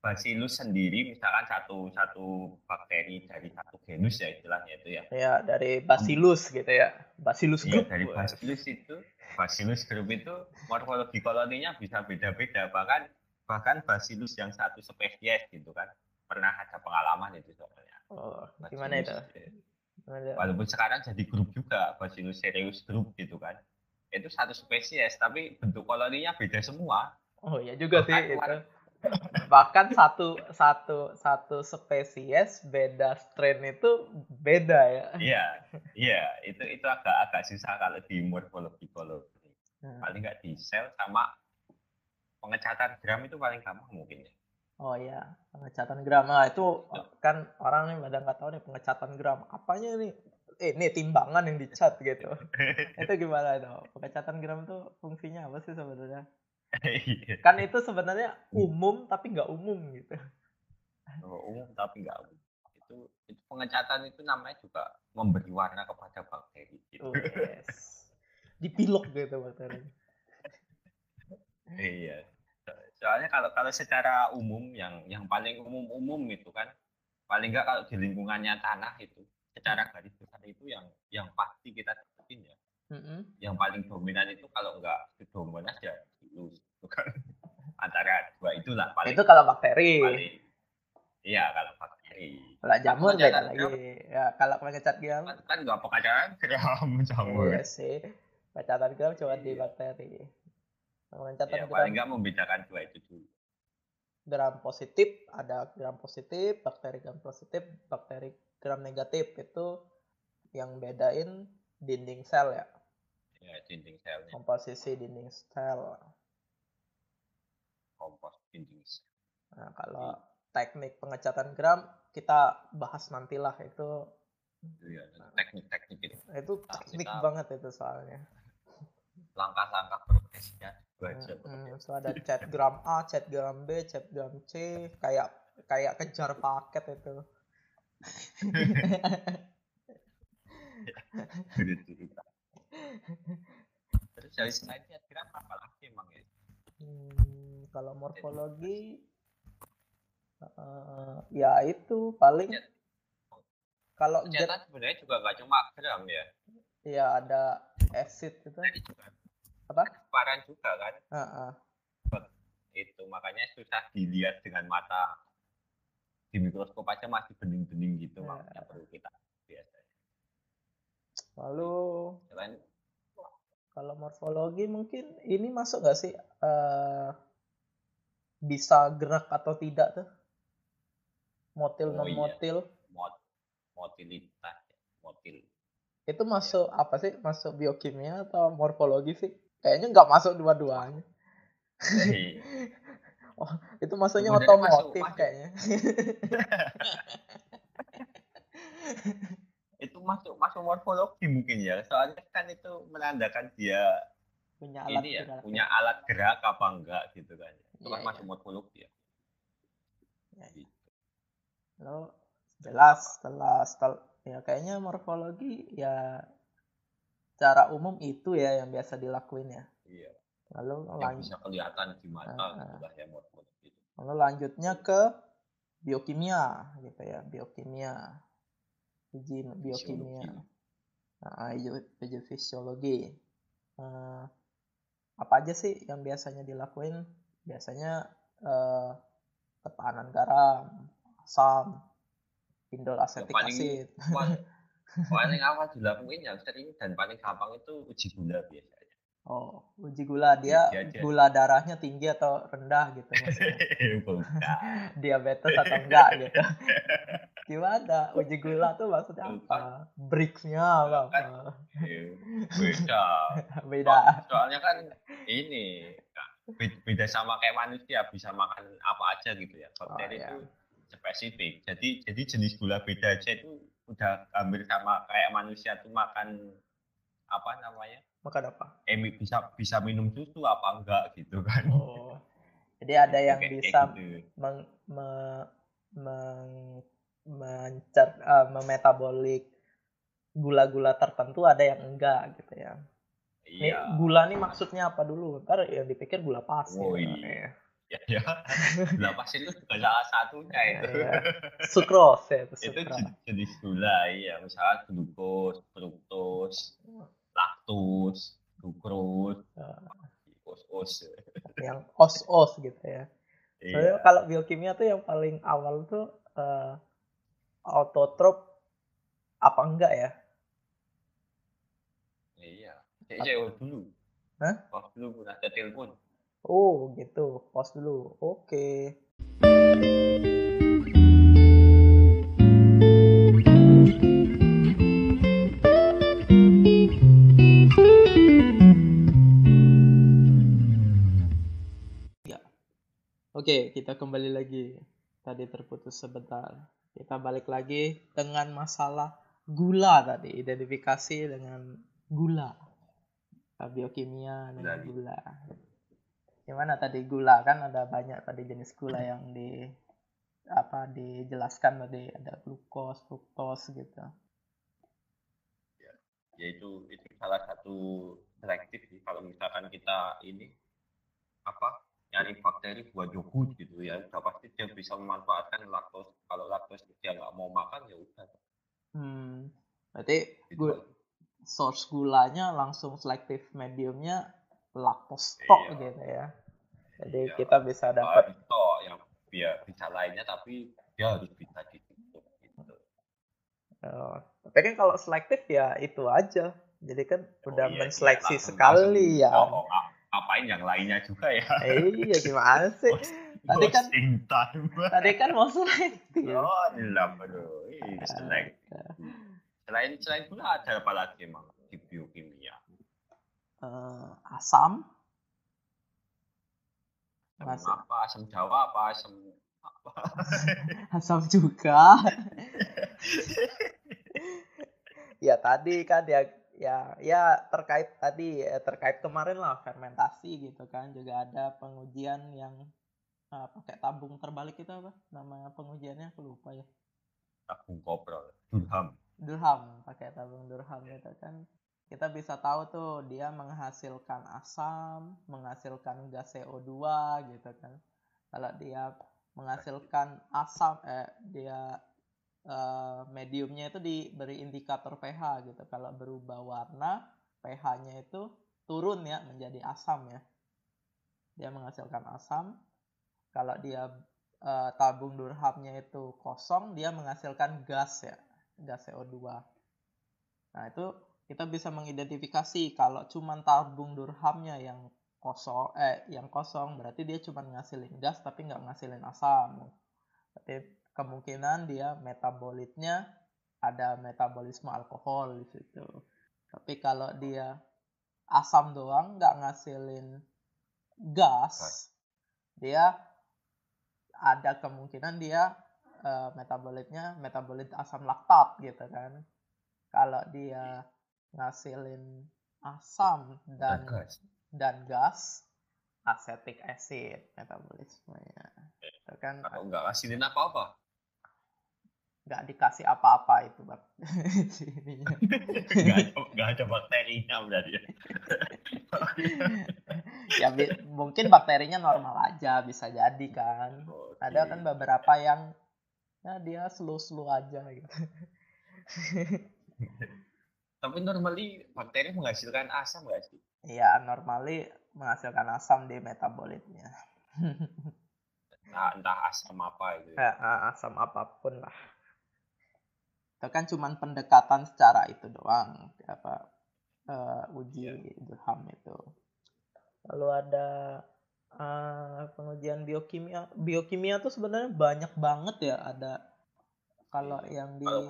[0.00, 5.02] Bacillus sendiri misalkan satu satu bakteri dari satu genus ya istilahnya itu ya.
[5.12, 6.56] Ya dari Bacillus hmm.
[6.56, 6.88] gitu ya.
[7.20, 7.84] Bacillus iya, group.
[7.84, 8.96] Ya, dari Bacillus itu
[9.36, 10.34] Bacillus group itu
[10.72, 13.12] morfologi koloninya bisa beda-beda bahkan
[13.44, 15.92] bahkan Bacillus yang satu spesies gitu kan.
[16.24, 17.96] Pernah ada pengalaman itu soalnya.
[18.08, 19.12] Oh, gimana itu?
[20.08, 23.58] Walaupun sekarang jadi grup juga, Bacillus cereus group gitu kan.
[24.10, 27.14] Itu satu spesies, tapi bentuk koloninya beda semua.
[27.40, 28.56] Oh iya juga Bahkan sih itu.
[29.52, 35.06] Bahkan satu satu satu spesies beda strain itu beda ya.
[35.16, 35.44] Iya,
[35.96, 39.24] iya itu itu agak agak susah kalau di morfologi koloni.
[39.80, 40.04] Hmm.
[40.04, 41.32] Paling nggak di sel sama
[42.44, 44.32] pengecatan gram itu paling gampang mungkin ya.
[44.80, 46.24] Oh iya, pengecatan gram.
[46.24, 46.88] Nah, itu
[47.20, 49.44] kan orang nih pada nggak tahu nih pengecatan gram.
[49.52, 50.16] Apanya nih?
[50.56, 52.32] Eh, ini timbangan yang dicat gitu.
[53.04, 53.68] itu gimana itu?
[53.92, 56.24] Pengecatan gram itu fungsinya apa sih sebenarnya?
[56.80, 57.42] Iya.
[57.42, 60.16] kan itu sebenarnya umum tapi nggak umum gitu.
[61.28, 62.38] Oh, umum tapi nggak umum.
[62.80, 62.96] Itu
[63.28, 66.80] itu pengecatan itu namanya juga memberi warna kepada bakteri.
[66.88, 67.04] Gitu.
[67.04, 68.08] Oh, yes.
[68.62, 69.82] Dipilok gitu bakteri.
[71.76, 72.24] iya
[73.00, 76.68] soalnya kalau kalau secara umum yang yang paling umum-umum itu kan
[77.24, 81.96] paling enggak kalau di lingkungannya tanah itu secara garis besar itu yang yang pasti kita
[81.96, 82.56] dapetin ya
[82.92, 83.18] mm-hmm.
[83.40, 85.00] yang paling dominan itu kalau enggak
[85.32, 87.08] dominan ya virus itu kan
[87.84, 90.34] antara dua itulah paling itu kalau bakteri paling,
[91.24, 93.56] iya kalau bakteri Kalau jamur beda lagi.
[93.56, 93.72] gram,
[94.12, 97.48] Ya, kalau mengecat gram kan, kan nggak pakai gram jamur.
[97.48, 98.04] iya sih.
[98.52, 99.64] Pencatan gram cuma di Iya.
[99.64, 100.20] bakteri.
[101.10, 103.26] Kalau Pencatan Ya, paling nggak membedakan dua itu dulu.
[104.22, 108.30] gram positif ada gram positif, bakteri gram positif, bakteri
[108.62, 109.80] gram negatif itu
[110.52, 112.66] yang bedain dinding sel ya,
[113.40, 115.96] Ya, dinding selnya, komposisi dinding sel.
[117.96, 119.02] kompos dinding sel.
[119.56, 120.14] Nah, kalau
[120.52, 121.80] teknik pengecatan gram
[122.12, 124.04] kita bahas nantilah itu
[124.84, 126.16] Iya, teknik-teknik itu.
[126.30, 128.20] itu teknik banget itu soalnya.
[129.32, 134.86] Langkah-langkah progresnya baca Hmm, so ada chat gram A, chat gram B, chat gram C,
[135.00, 135.32] kayak
[135.64, 137.16] kayak kejar paket itu.
[141.88, 142.22] cerita.
[144.14, 146.22] Terus dari selainnya gram apa lagi emang ya?
[146.80, 149.00] Hmm, kalau morfologi
[150.40, 152.52] eh, ya itu paling
[154.00, 156.24] kalau Ternyata sebenarnya juga nggak cuma gram ya.
[156.88, 157.60] ya ada
[157.92, 158.60] acid itu.
[158.80, 159.12] Juga
[159.70, 159.86] Apa?
[159.86, 160.94] keluaran juga kan.
[161.14, 161.50] Heeh.
[162.74, 165.18] Itu makanya susah dilihat dengan mata
[166.30, 168.30] di mikroskop aja masih bening-bening gitu Ya.
[168.30, 169.10] makanya perlu kita
[169.50, 169.90] biasanya.
[171.38, 171.74] Lalu
[172.30, 172.52] Selain
[173.70, 177.10] kalau morfologi mungkin ini masuk nggak sih eh,
[178.42, 180.08] bisa gerak atau tidak tuh?
[181.58, 182.18] Motil Oh, non iya.
[182.18, 182.56] motil
[182.94, 183.14] mot
[183.74, 185.42] motilitas, ya, motil.
[186.06, 187.12] itu masuk apa sih?
[187.22, 189.32] Masuk biokimia atau morfologi sih?
[189.60, 191.02] Kayaknya nggak masuk dua-duanya.
[191.80, 192.40] Hei,
[193.84, 195.16] Itu masuknya Sebenarnya masuk- otomotif masuk.
[195.16, 195.48] kayaknya.
[199.80, 201.80] itu masuk masuk morfologi mungkin ya.
[201.82, 203.80] Soalnya kan itu menandakan dia
[204.60, 205.40] punya alat ini ya gerak.
[205.40, 207.52] punya alat gerak apa enggak gitu kan.
[207.72, 208.06] Itu Iya, kan iya.
[208.12, 208.90] masuk morfologi ya.
[210.36, 210.48] Ya, ya.
[210.52, 210.88] Gitu.
[211.80, 212.12] Lalu
[212.60, 216.20] jelas setelah setelah ya kayaknya morfologi ya
[217.40, 219.64] secara umum itu ya yang biasa dilakuin ya.
[219.88, 220.12] Iya.
[220.60, 222.78] Lalu Yang lanjut bisa kelihatan di mata Ah, gitu ah.
[222.84, 223.80] lah ya morfologi itu.
[223.96, 225.00] lalu lanjutnya ke
[225.80, 226.42] biokimia
[226.84, 227.92] gitu ya, biokimia.
[229.16, 230.28] Uji biokimia.
[231.24, 231.56] Nah,
[231.96, 233.08] uji, fisiologi.
[233.80, 234.22] Eh,
[235.16, 237.08] apa aja sih yang biasanya dilakuin?
[237.48, 238.04] Biasanya
[238.44, 238.90] eh,
[239.64, 240.68] tekanan garam,
[241.24, 241.80] asam,
[242.68, 243.86] indol asetik paling- asid.
[243.96, 244.36] Paling,
[245.10, 248.80] paling awal dilakuin yang sering dan paling gampang itu uji gula biasanya.
[249.28, 253.12] Oh, uji gula dia Uji gula darahnya tinggi atau rendah gitu.
[255.02, 256.40] Diabetes atau enggak gitu.
[257.44, 258.10] Gimana?
[258.16, 259.86] Uji gula tuh maksudnya apa?
[259.94, 261.12] Bricks-nya apa?
[261.84, 262.16] Eh,
[262.48, 263.04] Beda.
[263.70, 264.24] Beda.
[264.26, 264.88] Soalnya kan
[265.28, 265.94] ini
[266.56, 269.68] be- beda sama kayak manusia bisa makan apa aja gitu ya.
[269.76, 270.32] Bakteri iya.
[270.32, 270.36] itu
[270.90, 271.62] spesifik.
[271.68, 276.54] Jadi jadi jenis gula beda aja itu udah hampir sama kayak manusia tuh makan
[277.26, 278.00] apa namanya?
[278.22, 278.66] Makan apa?
[278.86, 281.66] Eh bisa bisa minum susu apa enggak gitu kan.
[281.70, 282.14] Oh.
[282.80, 284.24] Jadi ada yang kayak bisa gitu.
[284.40, 285.48] meng, me-
[285.94, 286.86] meng-
[287.28, 289.44] mencer, eh, memetabolik
[290.32, 292.80] gula-gula tertentu ada yang enggak gitu ya.
[293.50, 293.98] Iya.
[293.98, 295.42] gula nih maksudnya apa dulu?
[295.42, 296.78] Ntar yang dipikir gula pasir.
[296.78, 297.50] Oh, iya.
[297.50, 297.59] Ya,
[297.90, 298.22] ya.
[298.94, 300.86] Gula pasir itu juga salah satunya itu.
[300.94, 301.12] Iya.
[301.66, 302.80] Sukros ya, itu itu
[303.26, 306.78] jenis gula iya misalnya glukos, fruktos,
[307.34, 309.42] laktos, sukros,
[310.46, 310.92] os-os.
[311.58, 313.10] yang os-os gitu ya.
[313.60, 314.04] Soalnya Iya.
[314.06, 316.72] kalau biokimia tuh yang paling awal tuh eh,
[317.66, 318.48] autotrop
[319.40, 320.10] apa enggak ya?
[322.40, 322.74] Iya.
[323.04, 323.80] Cek oh, dulu.
[324.40, 324.54] Hah?
[324.72, 325.92] Oh, dulu pun ada telepon.
[326.40, 328.16] Oh gitu, pause dulu.
[328.16, 328.96] Oke.
[342.24, 342.40] Ya.
[343.36, 344.80] Oke, kita kembali lagi.
[345.20, 346.56] Tadi terputus sebentar.
[346.96, 351.76] Kita balik lagi dengan masalah gula tadi, identifikasi dengan
[352.08, 352.56] gula.
[353.60, 355.20] Biokimia dengan Gula.
[356.50, 359.70] Gimana tadi gula kan ada banyak tadi jenis gula yang di
[360.50, 364.02] apa dijelaskan tadi ada glukos, fruktos gitu.
[366.42, 367.76] Yaitu itu salah satu
[368.42, 370.50] selektif sih kalau misalkan kita ini
[371.46, 371.78] apa
[372.10, 377.14] nyari bakteri buat yogurt gitu ya udah pasti dia bisa memanfaatkan laktos kalau laktos dia
[377.14, 378.26] nggak mau makan ya udah
[378.90, 379.46] Hmm.
[379.94, 380.74] Berarti gitu.
[381.46, 384.26] source gulanya langsung selektif mediumnya
[384.74, 385.78] laktostock Iya.
[385.78, 386.24] gitu ya.
[387.00, 387.34] Jadi Iya.
[387.34, 391.88] kita bisa Nggak dapat toh yang biar bisa lainnya tapi dia harus bisa gitu
[393.80, 394.12] Oh,
[394.44, 396.52] tapi kan kalau selektif ya itu aja.
[396.80, 399.32] Jadi kan Oh udah iya, iya, menseleksi langsung- sekali ya.
[399.32, 401.48] Oh, oh, a- apain yang lainnya juga ya.
[401.64, 402.92] Iya gimana sih?
[403.40, 403.84] Tadi kan
[404.26, 404.68] time.
[404.76, 406.28] tadi kan mau selektif.
[406.28, 407.72] Oh, nilam aduh.
[407.72, 408.60] Ih, selek.
[409.64, 412.52] Selain selain gula ada apa lagi emang di biokimia?
[413.60, 414.84] Eh, asam,
[417.40, 417.72] Asam Masuk.
[417.72, 417.96] apa?
[418.04, 418.80] Asam Jawa apa?
[418.92, 419.12] Asam
[419.64, 419.90] apa?
[420.96, 421.96] asam juga.
[425.26, 426.20] ya tadi kan ya
[426.60, 432.52] ya ya terkait tadi eh, terkait kemarin lah fermentasi gitu kan juga ada pengujian yang
[433.32, 436.64] eh, pakai tabung terbalik itu apa nama pengujiannya aku lupa ya
[437.48, 438.30] Tabung koprol.
[438.52, 438.94] Durham.
[439.18, 441.48] Durham pakai tabung Durham itu kan
[441.90, 446.70] kita bisa tahu tuh dia menghasilkan asam menghasilkan gas CO2
[447.34, 447.74] gitu kan.
[448.30, 448.94] Kalau dia
[449.34, 451.82] menghasilkan asam eh dia
[452.46, 455.66] eh, mediumnya itu diberi indikator pH gitu.
[455.66, 457.10] Kalau berubah warna
[457.42, 458.30] pH-nya itu
[458.70, 460.22] turun ya menjadi asam ya.
[461.34, 462.54] Dia menghasilkan asam.
[463.34, 463.90] Kalau dia
[464.46, 468.16] eh, tabung Durhamnya itu kosong dia menghasilkan gas ya
[468.60, 469.16] gas CO2
[470.50, 470.90] nah itu
[471.30, 474.90] kita bisa mengidentifikasi kalau cuman tabung Durhamnya yang
[475.22, 479.70] kosong eh yang kosong berarti dia cuma ngasilin gas tapi nggak ngasilin asam.
[480.34, 483.06] Berarti kemungkinan dia metabolitnya
[483.62, 485.86] ada metabolisme alkohol di situ.
[486.50, 487.62] Tapi kalau dia
[488.26, 490.18] asam doang nggak ngasilin
[491.14, 491.86] gas.
[492.60, 492.92] dia
[494.20, 495.54] ada kemungkinan dia
[496.02, 499.22] eh, metabolitnya metabolit asam laktat gitu kan.
[499.94, 500.82] Kalau dia
[501.30, 502.26] ngasilin
[502.60, 504.20] asam dan gas.
[504.52, 505.20] dan gas
[506.02, 508.46] acetic acid metabolismenya
[508.82, 510.74] itu kan Kalau nggak ngasilin apa-apa.
[512.20, 513.62] nggak dikasih apa-apa itu
[514.62, 515.16] Ininya.
[515.66, 517.82] Nggak ada, nggak ada bakterinya berarti ya.
[520.54, 524.20] bi- mungkin bakterinya normal aja bisa jadi kan Oke.
[524.20, 525.50] ada kan beberapa yang
[526.20, 527.88] ya dia slow-slow aja gitu
[530.80, 533.40] Tapi normally bakteri menghasilkan asam nggak sih?
[533.68, 534.64] ya normally
[534.96, 536.88] menghasilkan asam di metabolitnya.
[538.70, 540.14] Nah, entah asam apa itu.
[540.14, 541.74] Ya, ah, asam apa pun lah.
[543.34, 546.46] Itu kan cuman pendekatan secara itu doang apa
[547.10, 548.94] eh, uji Durham itu.
[550.06, 550.68] Lalu ada
[551.58, 553.50] eh, pengujian biokimia.
[553.58, 556.22] Biokimia tuh sebenarnya banyak banget ya ada.
[557.10, 558.06] Kalau yang di Kalau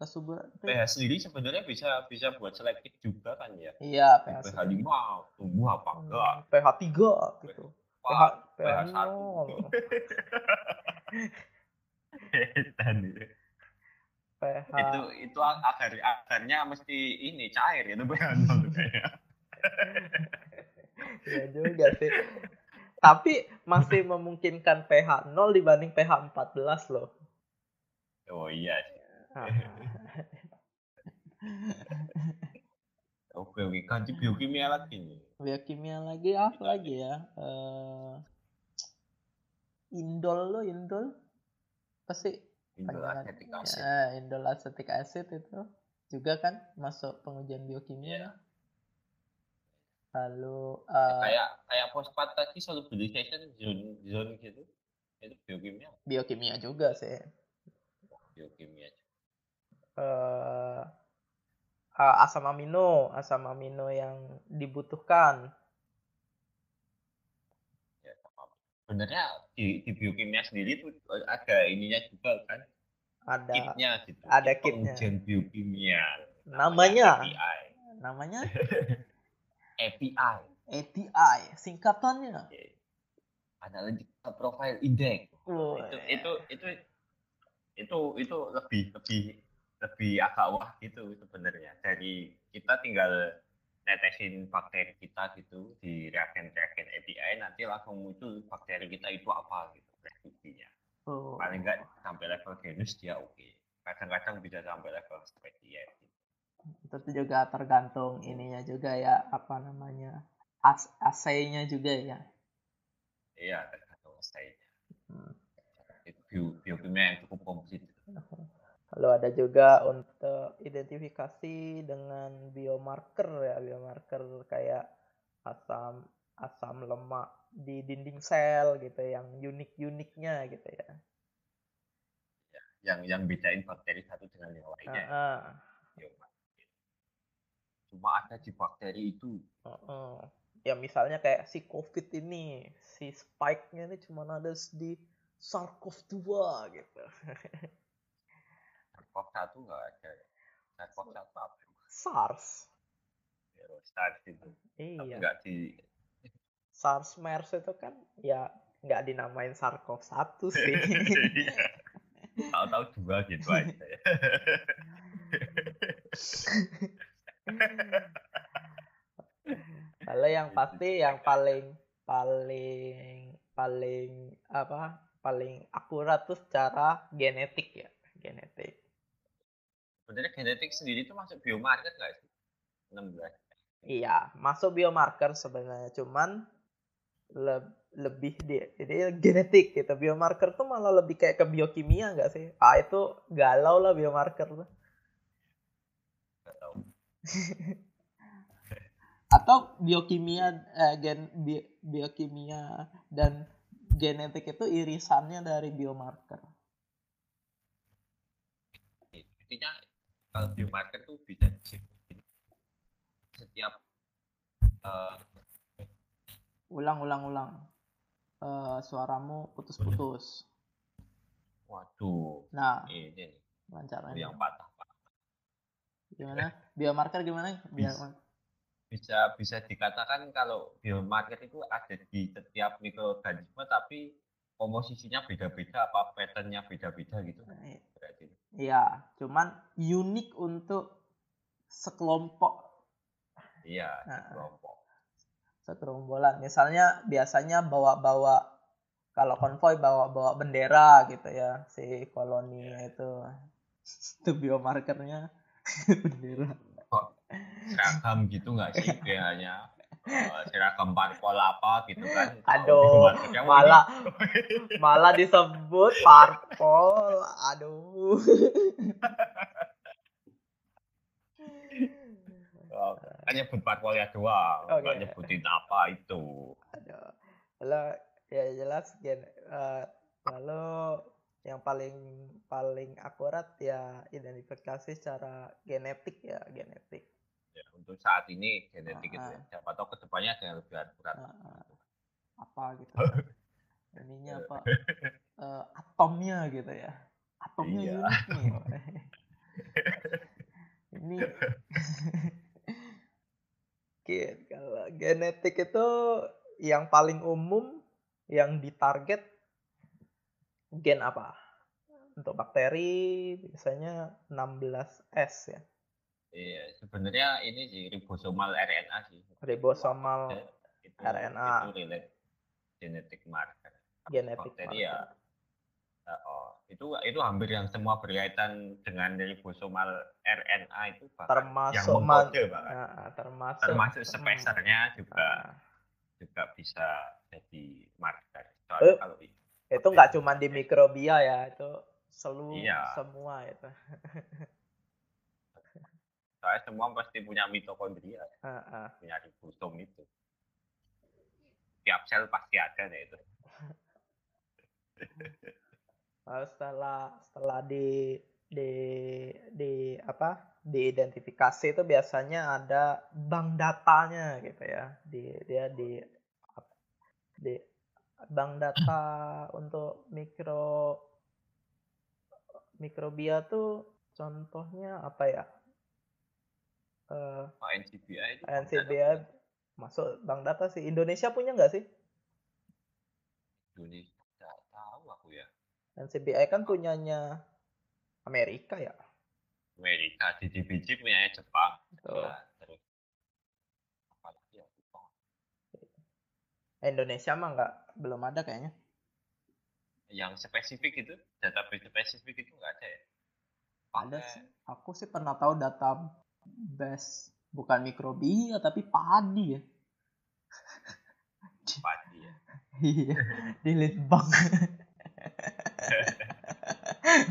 [0.00, 3.76] Kak, Kesubur pH sendiri sebenarnya bisa bisa buat selektif juga kan ya.
[3.84, 6.48] iya pH pH 5 tumbuh apa enggak?
[6.48, 7.68] pH 3 gitu
[8.00, 8.20] pH
[8.56, 8.96] pH pH 1.
[8.96, 9.60] 0
[12.32, 13.28] Edan itu.
[14.40, 19.04] pH itu itu agar akarnya mesti ini cair itu pH 0 kayaknya.
[21.28, 22.08] Iya juga sih.
[23.04, 27.12] Tapi masih memungkinkan pH 0 dibanding pH 14 loh.
[28.32, 28.99] Oh iya sih.
[29.30, 29.46] Ah,
[33.32, 35.20] Oke oke ganti biokimia lagi nih.
[35.38, 37.14] biokimia lagi apa lagi ya?
[37.38, 38.12] Eh,
[39.92, 41.14] indol lo indol
[42.04, 42.34] pasti
[42.74, 43.78] Indol Panjangan- acetic acid.
[43.78, 45.60] ya, indol acetic acid itu
[46.10, 48.10] juga kan masuk pengujian biokimia.
[48.18, 48.30] Iya.
[50.10, 54.66] Lalu eh, kayak kayak fosfat tadi solubilization zone zone gitu.
[55.22, 55.88] Itu biokimia.
[56.02, 57.14] biokimia juga sih.
[58.34, 58.90] Biokimia.
[59.98, 60.82] Eh
[62.00, 64.16] uh, asam amino, asam amino yang
[64.48, 65.52] dibutuhkan.
[68.00, 68.14] Ya.
[68.88, 70.96] Sebenarnya di, di biokimia sendiri tuh
[71.28, 72.60] ada ininya juga kan,
[73.28, 74.24] Ada kitnya gitu.
[74.26, 74.96] ada Kit kitnya.
[74.96, 76.04] Pengujian biokimia.
[76.50, 77.60] namanya, API.
[78.00, 78.40] namanya
[79.78, 80.38] API.
[80.80, 82.48] API, singkatannya.
[83.60, 85.28] Analytical Profile Index.
[85.44, 86.66] Oh, itu itu itu
[87.76, 89.20] itu itu lebih lebih
[89.80, 93.32] lebih agak wah gitu sebenarnya dari kita tinggal
[93.88, 99.88] netesin bakteri kita gitu di reagen-reagen API nanti langsung muncul bakteri kita itu apa gitu
[100.04, 100.68] prediksinya
[101.08, 101.40] oh.
[101.40, 103.48] paling enggak sampai level genus dia oke
[103.84, 106.16] kadang-kadang bisa sampai level spesies gitu.
[106.86, 110.20] Itu juga tergantung ininya juga ya, apa namanya,
[110.60, 112.18] as assay-nya juga ya.
[113.40, 114.60] iya tergantung style
[115.10, 115.34] Hmm.
[116.06, 117.82] itu bio, biokimia yang cukup komplit
[118.98, 124.90] Lalu ada juga untuk identifikasi dengan biomarker ya, biomarker kayak
[125.46, 126.02] asam
[126.40, 130.90] asam lemak di dinding sel gitu yang unik-uniknya gitu ya.
[132.80, 135.04] yang yang bedain bakteri satu dengan yang lainnya.
[135.04, 135.40] Uh, uh.
[137.92, 139.36] Cuma ada di bakteri itu.
[139.68, 140.16] Uh, uh.
[140.64, 144.96] Ya misalnya kayak si COVID ini, si spike-nya ini cuma ada di
[145.36, 146.24] SARS-CoV-2
[146.72, 147.04] gitu.
[149.10, 150.10] SARS-CoV-1 nggak ada.
[150.78, 151.56] SARS-CoV-1 apa?
[151.90, 152.46] SARS.
[153.58, 154.48] Ya, SARS itu.
[154.78, 154.98] Iya.
[155.02, 155.56] Tapi nggak di
[156.70, 157.92] SARS MERS itu kan
[158.22, 158.48] ya
[158.80, 160.74] nggak dinamain SARS-CoV-1 sih.
[161.44, 161.58] Iya.
[162.40, 164.00] Tahu-tahu dua gitu aja ya.
[170.00, 171.76] Kalau yang pasti yang paling
[172.08, 178.79] paling paling apa paling akurat tuh secara genetik ya genetik.
[180.10, 182.26] Sebenarnya genetik sendiri itu masuk biomarker nggak sih?
[182.98, 183.30] 16.
[183.86, 186.50] Iya, masuk biomarker sebenarnya, cuman
[187.38, 187.62] le
[187.94, 189.94] lebih di ini genetik gitu.
[189.94, 192.50] Biomarker tuh malah lebih kayak ke biokimia nggak sih?
[192.58, 194.66] Ah itu galau lah biomarker tuh.
[199.38, 203.46] Atau biokimia eh, gen bi biokimia dan
[203.94, 206.42] genetik itu irisannya dari biomarker.
[209.14, 209.70] Intinya
[210.30, 212.18] kalau biomarker tuh bisa disebut
[213.34, 213.72] setiap
[214.86, 215.16] eh,
[216.70, 217.50] Ulang ulang ulang.
[218.40, 220.46] Eh, suaramu putus-putus.
[221.70, 223.30] waduh Nah, ini nih
[223.70, 224.98] lancar yang patah patah.
[226.18, 226.50] Gimana?
[226.74, 227.62] Biomarker gimana?
[227.70, 227.94] Biar
[228.90, 234.10] bisa bisa dikatakan kalau biomarker itu ada di setiap mikroorganisme tapi
[234.60, 237.40] komposisinya beda-beda apa patternnya beda-beda gitu.
[237.96, 238.28] Berarti.
[238.60, 241.00] Iya, cuman unik untuk
[241.64, 242.68] sekelompok.
[243.64, 244.36] Iya Nah.
[244.36, 244.84] kelompok
[245.64, 246.42] sekerombolan.
[246.44, 248.42] Misalnya biasanya bawa-bawa
[249.16, 253.08] kalau konvoy bawa-bawa bendera gitu ya si koloninya itu.
[254.20, 255.32] Itu biomarkernya
[256.04, 256.52] bendera.
[256.90, 257.14] kok
[257.70, 259.70] seragam gitu nggak sih kayaknya
[260.08, 263.84] Eh, seragam parpol apa gitu kan Aduh, Biomarkernya, wah, malah
[264.84, 267.20] malah disebut parpol.
[267.52, 268.16] Aduh.
[273.30, 274.82] kan nyebut parpolnya doang Oke.
[274.82, 277.12] nggak nyebutin apa itu Aduh.
[277.60, 277.94] Lalu
[278.32, 279.84] ya jelas gen eh,
[280.26, 280.98] lalu
[281.44, 281.94] yang paling
[282.48, 287.04] paling akurat ya identifikasi secara genetik ya genetik.
[287.54, 289.40] Ya, untuk saat ini genetik itu ya.
[289.50, 291.64] siapa tahu ke depannya ada yang lebih akurat Ah, ah.
[292.40, 292.94] apa gitu.
[294.00, 294.58] Ininya apa?
[295.40, 296.92] Eh, atomnya gitu ya.
[297.40, 297.98] Atomnya Iya.
[298.00, 298.50] unik nih.
[301.00, 301.16] Ini
[304.00, 305.86] Oke, kalau genetik itu
[306.58, 307.78] yang paling umum
[308.26, 309.22] yang ditarget
[310.70, 311.36] gen apa?
[312.18, 315.60] Untuk bakteri biasanya 16S ya.
[316.30, 319.18] Iya, sebenarnya ini sih ribosomal RNA sih.
[319.42, 320.30] Ribosomal
[320.86, 321.48] itu, RNA.
[321.66, 322.08] Itu relate
[322.78, 323.74] genetic marker.
[324.08, 325.10] Genetic bakteri marker.
[326.06, 329.90] ya, oh, itu itu hampir yang semua berkaitan dengan ribosomal
[330.22, 332.74] RNA itu bahkan yang termasuk man- mengkode bahkan.
[332.74, 335.54] Nah, termasuk termasuk hmm, spacernya juga nah,
[336.22, 336.88] juga bisa
[337.34, 337.64] jadi
[337.98, 338.46] marker.
[338.70, 339.34] Soalnya kalau i-
[339.70, 341.70] itu nggak cuma di mikrobia ya, itu
[342.10, 342.94] seluruh Iya.
[342.94, 343.66] semua itu.
[346.40, 348.88] soalnya semua pasti punya mitokondria, Ah, ah.
[348.96, 350.02] punya ribosom itu.
[351.84, 353.18] Tiap sel pasti ada deh itu.
[356.28, 358.16] Lalu setelah setelah di
[358.50, 358.72] di
[359.52, 365.96] di apa diidentifikasi itu biasanya ada bank datanya gitu ya di dia di
[367.32, 367.54] di
[368.28, 369.00] bank data
[369.60, 371.00] untuk mikro
[372.76, 375.44] mikrobia tuh contohnya apa ya
[377.10, 379.18] Oh, NCBI NCBI
[379.74, 381.84] masuk bank data sih Indonesia punya nggak sih
[383.74, 385.46] Indonesia nggak tahu aku ya.
[385.98, 387.42] NCBI kan punyanya
[388.22, 388.94] Amerika ya
[389.80, 391.72] Amerika, DDBJ punya Jepang.
[392.04, 392.20] Tuh.
[392.20, 392.82] Nah, terus
[394.12, 395.08] apalagi ya Jepang.
[396.84, 398.72] Indonesia mah nggak belum ada kayaknya
[400.10, 403.00] Yang spesifik itu, database spesifik itu nggak ada ya?
[403.90, 405.98] ada Pakai- sih aku sih pernah tahu data
[406.48, 409.60] base bukan mikrobia tapi padi ya
[411.86, 412.32] padi ya.
[412.80, 413.14] iya
[413.62, 414.26] di litbang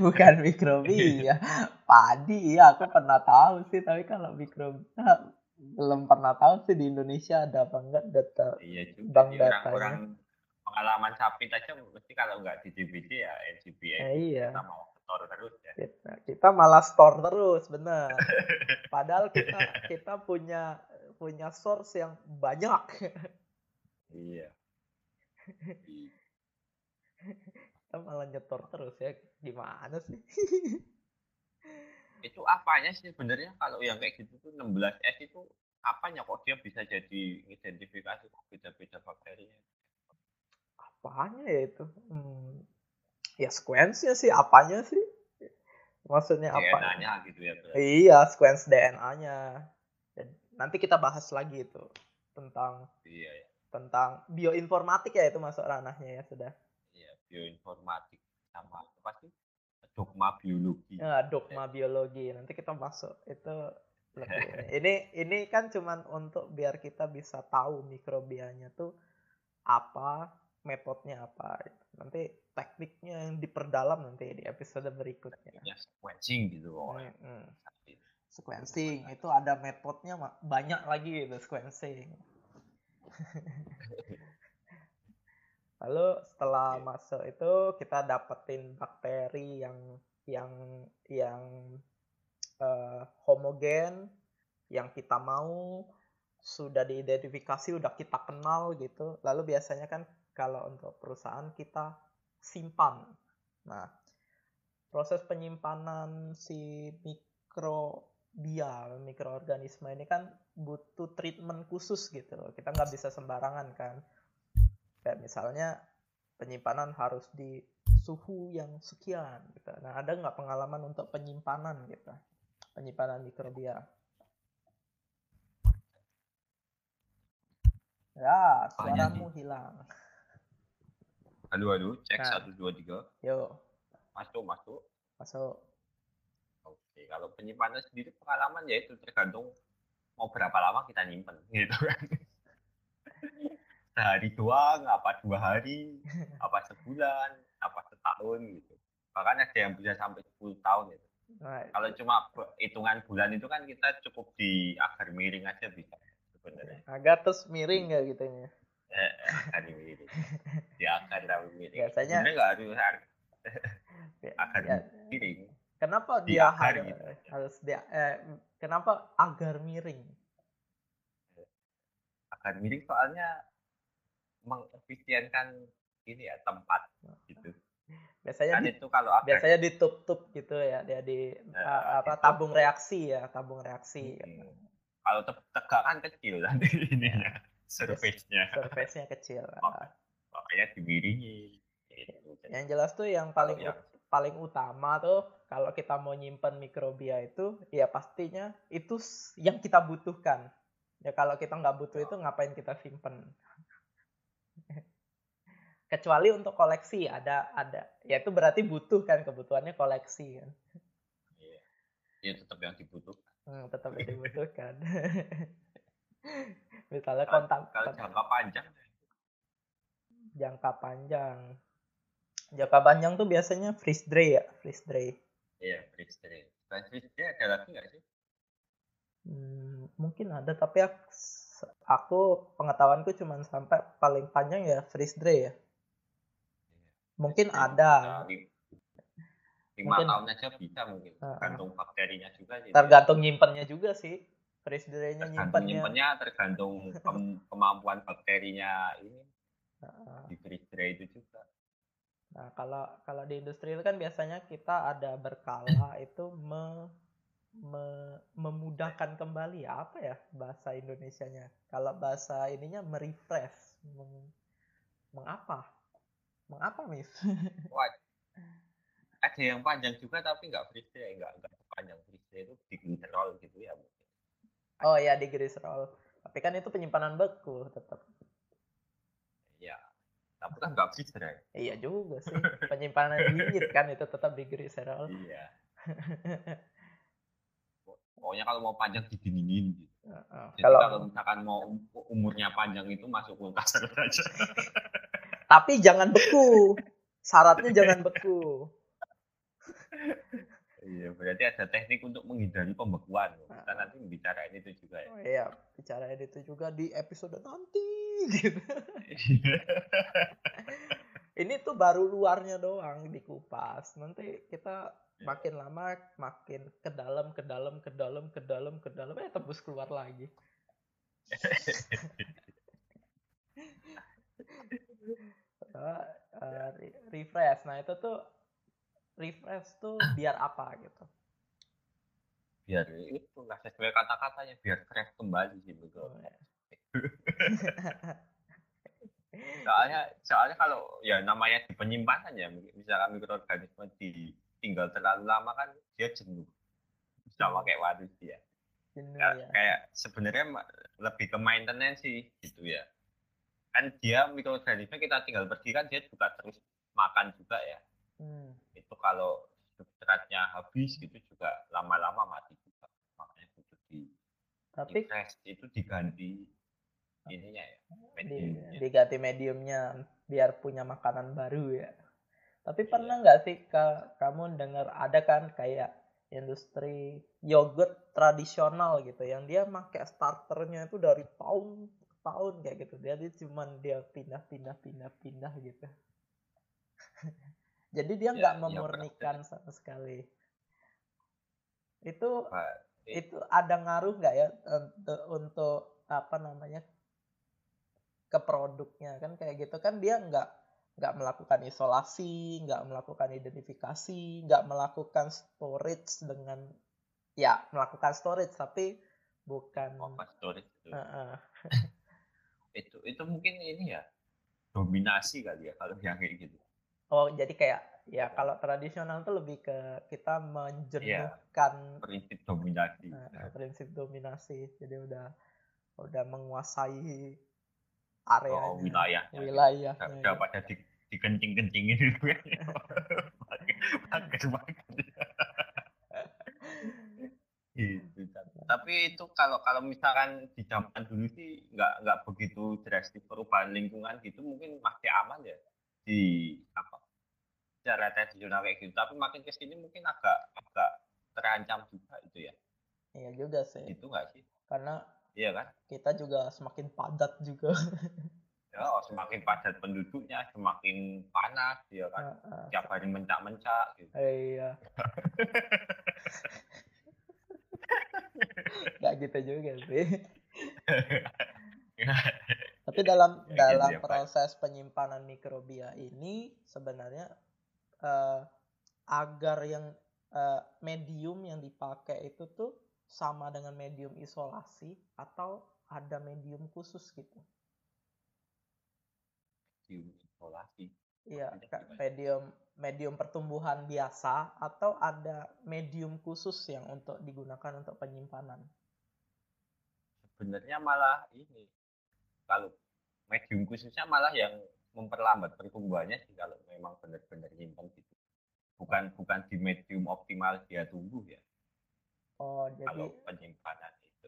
[0.04, 1.40] bukan mikrobia
[1.88, 7.44] padi ya aku pernah tahu sih tapi kalau mikrobia belum pernah tahu sih di Indonesia
[7.44, 9.12] ada apa enggak data Iya juga.
[9.12, 9.60] Bank sih, datanya.
[9.68, 9.96] Orang-orang
[10.64, 14.72] pengalaman sapit aja mesti kalau nggak di DBJ ya NCBI Eh, iya sama
[15.10, 15.74] store terus ya.
[15.74, 18.14] Kita, kita malah store terus, bener.
[18.94, 19.58] Padahal kita
[19.90, 20.78] kita punya
[21.18, 23.10] punya source yang banyak.
[24.14, 24.54] Iya.
[27.90, 29.18] kita malah nyetor terus ya.
[29.42, 30.22] Gimana sih?
[32.20, 35.40] itu apanya sih sebenarnya kalau yang kayak gitu tuh 16S itu
[35.88, 39.60] apanya kok dia bisa jadi identifikasi kok beda-beda bakterinya?
[40.76, 41.86] Apanya ya itu?
[42.12, 42.60] Hmm.
[43.40, 45.00] Ya sequence-nya sih apanya sih?
[46.06, 46.60] Maksudnya apa?
[46.60, 47.54] DNA-nya gitu ya.
[47.56, 47.80] Berarti.
[47.80, 49.38] Iya, sequence DNA-nya.
[50.60, 51.84] Nanti kita bahas lagi itu
[52.36, 53.48] tentang iya, iya.
[53.72, 56.52] tentang bioinformatik ya itu masuk ranahnya ya sudah.
[56.92, 58.20] Iya, bioinformatik
[58.52, 59.32] sama apa sih?
[60.00, 60.96] dogma biologi.
[60.96, 61.72] Ya, dogma ya.
[61.72, 62.32] biologi.
[62.32, 63.56] Nanti kita masuk itu
[64.16, 64.48] lebih
[64.80, 65.12] ini.
[65.20, 68.96] ini kan cuman untuk biar kita bisa tahu mikrobianya tuh
[69.68, 70.32] apa,
[70.64, 71.60] metodenya apa.
[71.96, 75.64] Nanti tekniknya yang diperdalam nanti di episode berikutnya.
[75.64, 77.46] Ya, sequencing gitu Hmm, hmm.
[78.30, 82.08] Sequencing itu ada metodenya banyak lagi itu sequencing.
[85.80, 86.84] Lalu setelah yeah.
[86.84, 89.80] masuk itu kita dapetin bakteri yang
[90.28, 90.52] yang
[91.08, 91.42] yang
[92.60, 94.12] uh, homogen
[94.70, 95.88] yang kita mau
[96.40, 99.20] sudah diidentifikasi udah kita kenal gitu.
[99.24, 100.04] Lalu biasanya kan
[100.40, 102.00] kalau untuk perusahaan kita
[102.40, 103.04] simpan.
[103.68, 103.92] Nah,
[104.88, 112.40] proses penyimpanan si mikrobia, mikroorganisme ini kan butuh treatment khusus gitu.
[112.56, 114.00] Kita nggak bisa sembarangan kan
[115.04, 115.76] kayak misalnya
[116.40, 117.60] penyimpanan harus di
[118.00, 119.76] suhu yang sekian gitu.
[119.84, 122.16] Nah, ada nggak pengalaman untuk penyimpanan gitu?
[122.72, 123.76] Penyimpanan mikrobia.
[128.20, 129.80] Ya, suaramu hilang.
[131.50, 132.30] Halo, halo, cek nah.
[132.30, 133.02] satu dua tiga.
[133.26, 133.50] Yo.
[134.14, 134.86] Masuk, masuk.
[135.18, 135.58] Masuk.
[136.62, 139.50] Oke, kalau penyimpanan sendiri pengalaman ya itu tergantung
[140.14, 142.06] mau berapa lama kita nyimpen gitu kan
[143.98, 145.98] sehari doang, apa dua hari,
[146.46, 147.34] apa sebulan,
[147.66, 148.74] apa setahun gitu.
[149.18, 151.08] Bahkan ada yang bisa sampai 10 tahun itu.
[151.42, 152.16] Nah, Kalau cuma
[152.62, 155.98] hitungan bulan itu kan kita cukup di agar miring aja bisa
[156.38, 156.80] sebenarnya.
[156.86, 158.50] Agak terus miring nggak gitu ya?
[158.90, 159.12] Eh,
[159.54, 160.12] agar miring.
[160.82, 161.80] Di agar tapi miring.
[161.86, 163.06] Biasanya nggak harus
[164.36, 164.78] agar ya,
[165.08, 165.40] miring.
[165.80, 167.04] Kenapa dia harus, gitu.
[167.32, 168.20] harus dia eh,
[168.60, 170.04] kenapa agar miring?
[172.34, 173.48] Agar miring soalnya
[174.44, 175.56] mengefisienkan
[176.10, 176.90] ini ya tempat
[177.30, 177.54] gitu.
[178.26, 182.52] Biasanya kan di, itu kalau akan, biasanya ditutup gitu ya dia di uh, apa tabung
[182.52, 184.20] reaksi ya, tabung reaksi.
[184.20, 184.52] Hmm.
[185.00, 187.40] Kalau tegak kan kecil nanti ininya,
[187.70, 188.50] surface-nya.
[188.58, 189.46] Surface-nya kecil.
[190.34, 191.62] Makanya dimiringi.
[191.94, 192.46] Gitu.
[192.50, 193.78] Yang jelas tuh yang paling yang...
[194.10, 198.98] paling utama tuh kalau kita mau nyimpen mikrobia itu ya pastinya itu
[199.38, 200.50] yang kita butuhkan.
[201.06, 203.22] Ya kalau kita nggak butuh itu ngapain kita simpen?
[205.90, 210.50] kecuali untuk koleksi ada ada ya itu berarti butuh kan kebutuhannya koleksi kan
[211.42, 211.60] iya
[212.22, 214.74] ya, tetap yang dibutuhkan hmm, tetap yang dibutuhkan
[216.94, 218.68] misalnya kontak kalau jangka panjang
[220.40, 221.38] jangka panjang.
[222.56, 225.14] Jangka panjang tuh biasanya freeze dry ya freeze dry.
[225.62, 226.42] Iya freeze dry.
[226.66, 228.02] Selain freeze dry ada lagi nggak sih?
[229.28, 230.82] Hmm, mungkin ada tapi
[231.86, 232.20] aku
[232.56, 235.54] pengetahuanku cuma sampai paling panjang ya freeze dry ya.
[237.20, 237.94] Mungkin ya, ada.
[239.80, 241.14] Lima mungkin, tahun aja bisa mungkin.
[241.20, 242.72] Tergantung uh, bakterinya juga sih.
[242.72, 244.18] Tergantung nyimpennya juga sih
[244.70, 246.94] freeze dry-nya nyimpennya nyimpennya tergantung
[247.50, 249.22] kemampuan bakterinya ini.
[250.30, 251.42] Di freeze dry itu juga.
[252.38, 256.86] Nah kalau kalau di industri itu kan biasanya kita ada berkala itu me,
[257.58, 257.86] me,
[258.38, 261.50] memudahkan kembali apa ya bahasa Indonesianya?
[261.74, 264.30] Kalau bahasa ininya merefresh meng,
[265.10, 265.66] mengapa?
[266.50, 267.10] Mengapa, Miss?
[267.74, 267.90] Wah,
[269.22, 273.58] ada yang panjang juga tapi nggak freeze nggak nggak panjang freeze itu di glycerol gitu
[273.62, 273.99] ya mungkin.
[274.84, 275.92] Oh ya di glycerol.
[276.24, 278.00] Tapi kan itu penyimpanan beku tetap.
[279.60, 279.76] Iya.
[280.40, 281.12] Tapi kan nggak freeze
[281.56, 282.36] Iya juga sih.
[282.72, 285.12] Penyimpanan dingin kan itu tetap di glycerol.
[285.12, 285.44] Iya.
[288.20, 289.90] Pokoknya kalau mau panjang didinginin gitu.
[290.10, 291.62] Uh, Jadi kalau, kalau misalkan mau
[292.10, 293.88] umurnya panjang itu masuk kulkas saja.
[295.52, 296.76] Tapi jangan beku.
[297.24, 298.70] Syaratnya jangan beku.
[300.80, 303.36] Iya, berarti ada teknik untuk menghindari pembekuan.
[303.36, 305.10] Kita nanti bicarain itu juga ya.
[305.12, 307.84] Oh, iya, bicarain itu juga di episode nanti
[308.40, 308.60] gitu.
[311.40, 315.36] ini tuh baru luarnya doang dikupas nanti kita Ya.
[315.36, 319.60] makin lama makin ke dalam ke dalam ke dalam ke dalam ke dalam eh tembus
[319.60, 320.32] keluar lagi
[325.76, 326.08] uh,
[326.40, 326.72] uh,
[327.12, 328.24] refresh nah itu tuh
[329.20, 331.04] refresh tuh biar apa gitu
[332.64, 336.32] biar itu lah sesuai kata-katanya biar fresh kembali sih betul Oh, ya.
[339.64, 346.10] soalnya soalnya kalau ya namanya di penyimpanan ya misalkan mikroorganisme ditinggal terlalu lama kan dia
[346.18, 346.48] jenuh
[347.38, 348.42] sama kayak manusia
[348.98, 349.48] Jenuh ya, ya.
[349.54, 350.44] kayak sebenarnya
[350.98, 352.84] lebih ke maintenance sih gitu ya
[353.70, 356.58] kan dia mikroorganisme kita tinggal pergi kan dia juga terus
[356.98, 357.80] makan juga ya
[358.20, 358.52] Hmm.
[358.90, 359.32] Itu kalau
[359.78, 362.90] substratnya habis gitu juga lama-lama mati juga
[363.22, 364.02] makanya butuh di
[364.74, 366.30] tapi refresh itu diganti
[367.30, 367.78] ininya ya
[368.30, 368.72] di, mediumnya.
[368.82, 369.82] diganti mediumnya
[370.32, 371.90] biar punya makanan baru ya.
[372.66, 372.92] Tapi Iya.
[372.94, 375.92] pernah nggak sih ka- kamu dengar ada kan kayak
[376.40, 377.22] industri
[377.54, 381.68] yogurt tradisional gitu yang dia pakai starternya itu dari tahun
[382.10, 382.96] ke tahun kayak gitu.
[383.10, 385.88] Jadi cuman dia pindah-pindah pindah-pindah gitu.
[387.90, 390.22] Jadi dia Ya, nggak pernah memurnikan sama sekali.
[392.06, 392.74] Itu Nah,
[393.10, 396.86] itu ada ngaruh nggak ya untuk, untuk apa namanya
[398.30, 400.48] ke produknya kan kayak gitu kan dia nggak
[401.02, 406.70] nggak melakukan isolasi nggak melakukan identifikasi nggak melakukan storage dengan
[407.34, 409.02] ya melakukan storage tapi
[409.50, 410.94] bukan open storage itu.
[410.94, 411.34] Heeh.
[412.86, 414.06] itu itu mungkin ini ya
[414.70, 416.58] dominasi kali ya kalau yang kayak gitu
[417.10, 419.78] oh jadi kayak ya kalau tradisional tuh lebih ke
[420.10, 423.14] kita menjenuhkan prinsip dominasi.
[423.14, 424.70] Eh, prinsip dominasi.
[424.82, 425.30] Jadi udah
[426.00, 427.38] udah menguasai
[428.30, 429.38] area oh, wilayahnya.
[429.38, 430.74] Wilayahnya udah, udah pada di,
[431.14, 431.98] dikencing-kencingin.
[432.00, 432.20] Itu
[434.10, 434.76] bagus banget
[437.80, 438.28] gitu
[438.68, 444.20] tapi itu kalau kalau misalkan di zaman dulu sih nggak nggak begitu drastis perubahan lingkungan
[444.22, 445.58] gitu mungkin masih aman ya
[446.04, 446.56] di
[447.90, 448.94] secara tradisional kayak gitu.
[448.94, 451.02] Tapi makin ke sini mungkin agak agak
[451.34, 452.54] terancam juga itu ya.
[453.18, 453.82] Iya juga sih.
[453.90, 454.46] Itu nggak sih?
[454.70, 455.02] Karena
[455.34, 455.66] iya kan?
[455.90, 457.74] kita juga semakin padat juga.
[458.70, 462.38] Ya oh, semakin padat penduduknya semakin panas ya kan?
[462.38, 462.66] Heeh.
[462.70, 464.14] tiap hari mencak-mencak gitu.
[464.14, 464.78] Iya.
[469.02, 470.06] Nggak gitu juga sih.
[472.86, 474.06] Tapi dalam Ya, gitu dalam ya, Pak.
[474.06, 477.26] proses penyimpanan mikrobia ini sebenarnya
[478.04, 478.42] eh,
[479.10, 479.86] agar yang
[480.34, 482.72] eh, medium yang dipakai itu tuh
[483.10, 487.40] sama dengan medium isolasi atau ada medium khusus gitu.
[489.90, 490.94] Di isolasi.
[491.26, 491.54] Iya,
[491.98, 498.64] medium medium pertumbuhan biasa atau ada medium khusus yang untuk digunakan untuk penyimpanan.
[500.40, 501.68] sebenarnya malah ini
[502.48, 502.72] kalau
[503.28, 504.56] medium khususnya malah yang
[504.98, 508.14] memperlambat pertumbuhannya sih kalau memang benar-benar nyimpen gitu
[508.80, 511.40] bukan bukan di medium optimal dia tumbuh ya
[512.40, 514.28] Oh, jadi kalau penyimpanan itu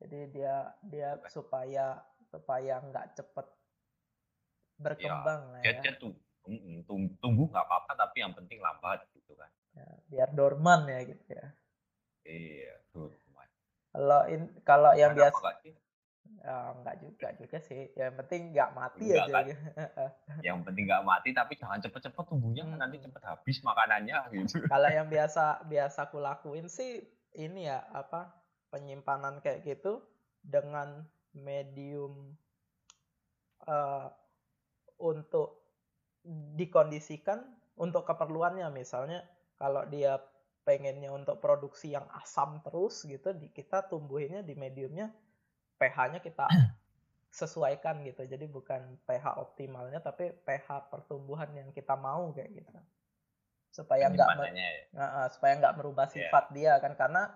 [0.00, 0.54] jadi dia
[0.88, 1.28] dia Bukan.
[1.28, 1.86] supaya
[2.32, 3.46] supaya nggak cepet
[4.80, 5.80] berkembang lah dia ya.
[5.84, 6.12] dia tuh
[6.48, 11.02] mm, tum- tumbuh nggak apa-apa tapi yang penting lambat gitu kan Ya, Biar dorman ya
[11.02, 11.46] gitu ya.
[12.24, 13.10] iya tuh
[13.94, 15.54] Kalau in, kalau yang biasa
[16.24, 16.44] nggak sih?
[16.44, 17.80] ya, nggak juga juga sih.
[17.94, 19.32] Yang penting nggak mati Nggak aja.
[19.32, 19.44] kan?
[19.48, 19.64] gitu.
[20.48, 23.06] yang penting nggak mati tapi jangan cepet-cepet tumbuhnya kan nanti Mm-mm.
[23.08, 27.00] cepet habis makanannya gitu kalau yang biasa biasa aku lakuin sih
[27.36, 28.32] ini ya apa
[28.70, 30.02] penyimpanan kayak gitu
[30.42, 32.34] dengan medium
[33.66, 34.06] eh,
[35.00, 35.64] untuk
[36.56, 37.44] dikondisikan
[37.76, 39.24] untuk keperluannya misalnya
[39.60, 40.16] kalau dia
[40.64, 45.12] pengennya untuk produksi yang asam terus gitu di kita tumbuhinnya di mediumnya
[45.80, 46.46] pH-nya kita
[47.34, 48.22] sesuaikan gitu.
[48.24, 52.70] Jadi bukan pH optimalnya tapi pH pertumbuhan yang kita mau kayak gitu.
[53.74, 54.70] Supaya nggak ya.
[54.94, 56.30] Eh, supaya nggak merubah Iya.
[56.30, 56.94] sifat dia kan.
[56.94, 57.26] Karena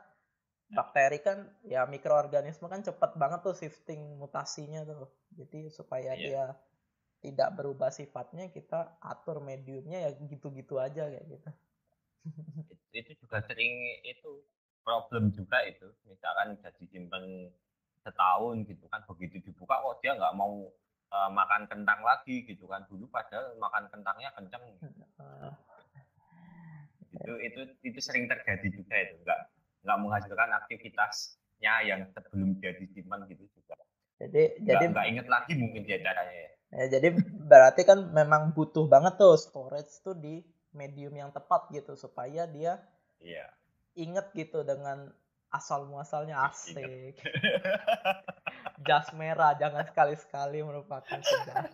[0.69, 5.11] bakteri kan ya mikroorganisme kan cepet banget tuh shifting mutasinya tuh.
[5.35, 6.23] Jadi supaya Iya.
[6.23, 6.45] dia
[7.19, 11.51] tidak berubah sifatnya kita atur mediumnya ya gitu-gitu aja kayak gitu.
[12.95, 13.75] Itu juga sering
[14.07, 14.47] itu
[14.87, 15.91] problem juga itu.
[16.07, 17.25] Misalkan udah disimpan
[18.03, 19.03] setahun gitu kan.
[19.09, 20.69] Begitu dibuka kok dia nggak mau
[21.09, 22.85] eh, makan kentang lagi gitu kan.
[22.87, 24.65] Dulu padahal makan kentangnya kenceng.
[24.83, 25.53] Eh,
[27.19, 29.15] itu itu itu sering terjadi juga itu.
[29.25, 29.41] Nggak
[29.87, 33.77] nggak menghasilkan aktivitasnya yang sebelum dia disimpan gitu juga.
[34.19, 36.51] Jadi nggak jadi nggak inget lagi mungkin dia caranya ya.
[36.69, 37.17] Ya, jadi
[37.49, 40.45] berarti kan memang butuh banget tuh storage tuh di
[40.77, 42.77] medium yang tepat gitu supaya dia
[43.25, 43.49] Iya.
[43.97, 45.11] inget gitu dengan
[45.49, 46.77] asal muasalnya asik.
[46.77, 47.17] Inget.
[48.85, 51.73] Jas merah jangan sekali-sekali merupakan sejarah.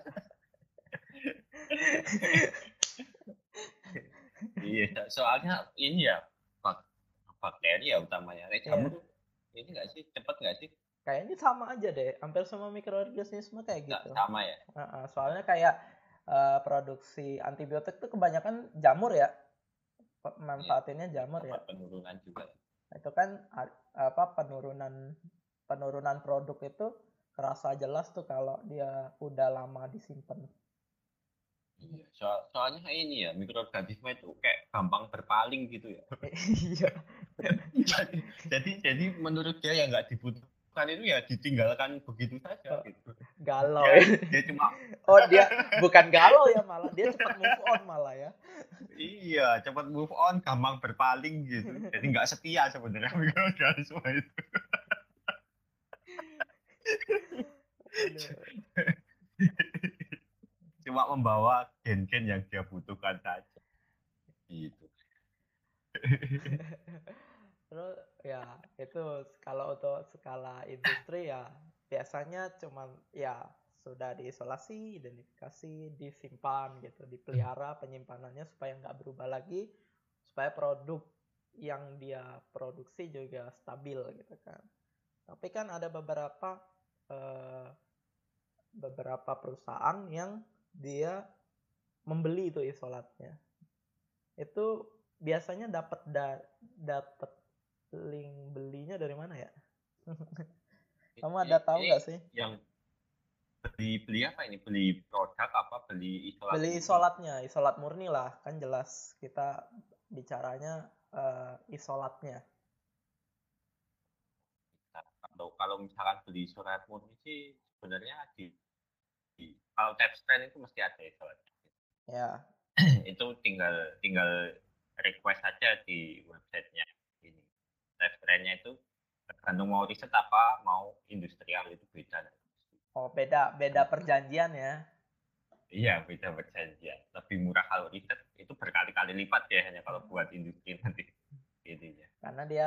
[4.60, 6.20] Iya, soalnya ini ya
[6.60, 6.84] bak-
[7.40, 8.48] bakteri ya utamanya.
[8.50, 8.70] Iya.
[8.70, 9.02] kamu tuh
[9.54, 10.68] ini nggak sih cepet nggak sih?
[11.04, 14.16] Kayaknya sama aja deh, hampir semua mikroorganisme kayak Nggak gitu.
[14.16, 14.56] sama ya.
[15.12, 15.74] Soalnya kayak
[16.24, 19.28] eh, produksi antibiotik tuh kebanyakan jamur ya.
[20.24, 21.60] Pe- Manfaatinnya jamur ya.
[21.68, 22.48] Penurunan juga.
[22.94, 23.42] Itu kan
[23.94, 25.14] apa penurunan
[25.66, 26.86] penurunan produk itu
[27.34, 30.38] kerasa jelas tuh kalau dia udah lama disimpan.
[31.82, 32.06] Iya.
[32.14, 36.04] So- soalnya ini ya mikroorganisme itu kayak gampang berpaling gitu ya.
[36.70, 36.90] Iya.
[37.82, 38.18] jadi,
[38.54, 42.82] jadi jadi menurut dia yang nggak dibutuhkan itu ya ditinggalkan begitu saja Oh.
[42.82, 43.10] gitu.
[43.38, 44.02] Galau ya.
[44.26, 44.74] dia cuma
[45.10, 45.44] Oh, dia
[45.78, 48.30] bukan galau ya malah dia cepat move on malah ya.
[48.94, 51.70] iya cepat move on, gampang berpaling gitu.
[51.88, 54.32] Jadi nggak setia sebenarnya mikroorganisme itu.
[57.94, 58.34] Aduh.
[60.84, 63.60] Cuma membawa gen-gen yang dia butuhkan saja.
[64.50, 64.84] Gitu.
[67.74, 68.46] Terus ya
[68.78, 69.02] itu
[69.42, 71.42] kalau untuk skala industri ya
[71.90, 73.34] biasanya cuman ya
[73.82, 79.66] sudah diisolasi, identifikasi, disimpan gitu, dipelihara penyimpanannya supaya nggak berubah lagi,
[80.22, 81.02] supaya produk
[81.58, 82.22] yang dia
[82.54, 84.62] produksi juga stabil gitu kan.
[85.26, 86.62] Tapi kan ada beberapa
[87.10, 87.68] eh,
[88.70, 91.26] beberapa perusahaan yang dia
[92.06, 93.34] membeli itu isolatnya.
[94.38, 94.86] Itu
[95.18, 97.43] biasanya dapat da dapat
[97.94, 99.50] link belinya dari mana ya?
[101.22, 102.18] Kamu ada tahu nggak sih?
[102.34, 102.60] Yang
[103.64, 104.56] beli beli apa ini?
[104.60, 105.86] Beli produk apa?
[105.88, 106.52] Beli isolat?
[106.58, 109.64] Beli isolatnya, isolat murni lah, kan jelas kita
[110.12, 112.44] bicaranya eh, isolatnya.
[114.94, 118.52] Kalau kalau misalkan beli isolat murni sih sebenarnya di,
[119.38, 121.52] di kalau tap stand itu mesti ada isolatnya.
[122.04, 122.30] Ya,
[123.10, 123.74] itu tinggal
[124.04, 124.52] tinggal
[125.00, 126.86] request saja di websitenya
[128.18, 128.72] stand-nya itu
[129.24, 132.20] tergantung mau riset apa mau industrial itu beda.
[132.94, 134.84] oh beda beda perjanjian ya.
[135.74, 136.98] Iya beda perjanjian.
[137.10, 141.02] Lebih murah kalau riset itu berkali-kali lipat ya hanya kalau buat industri nanti
[141.66, 142.06] intinya.
[142.20, 142.66] Karena dia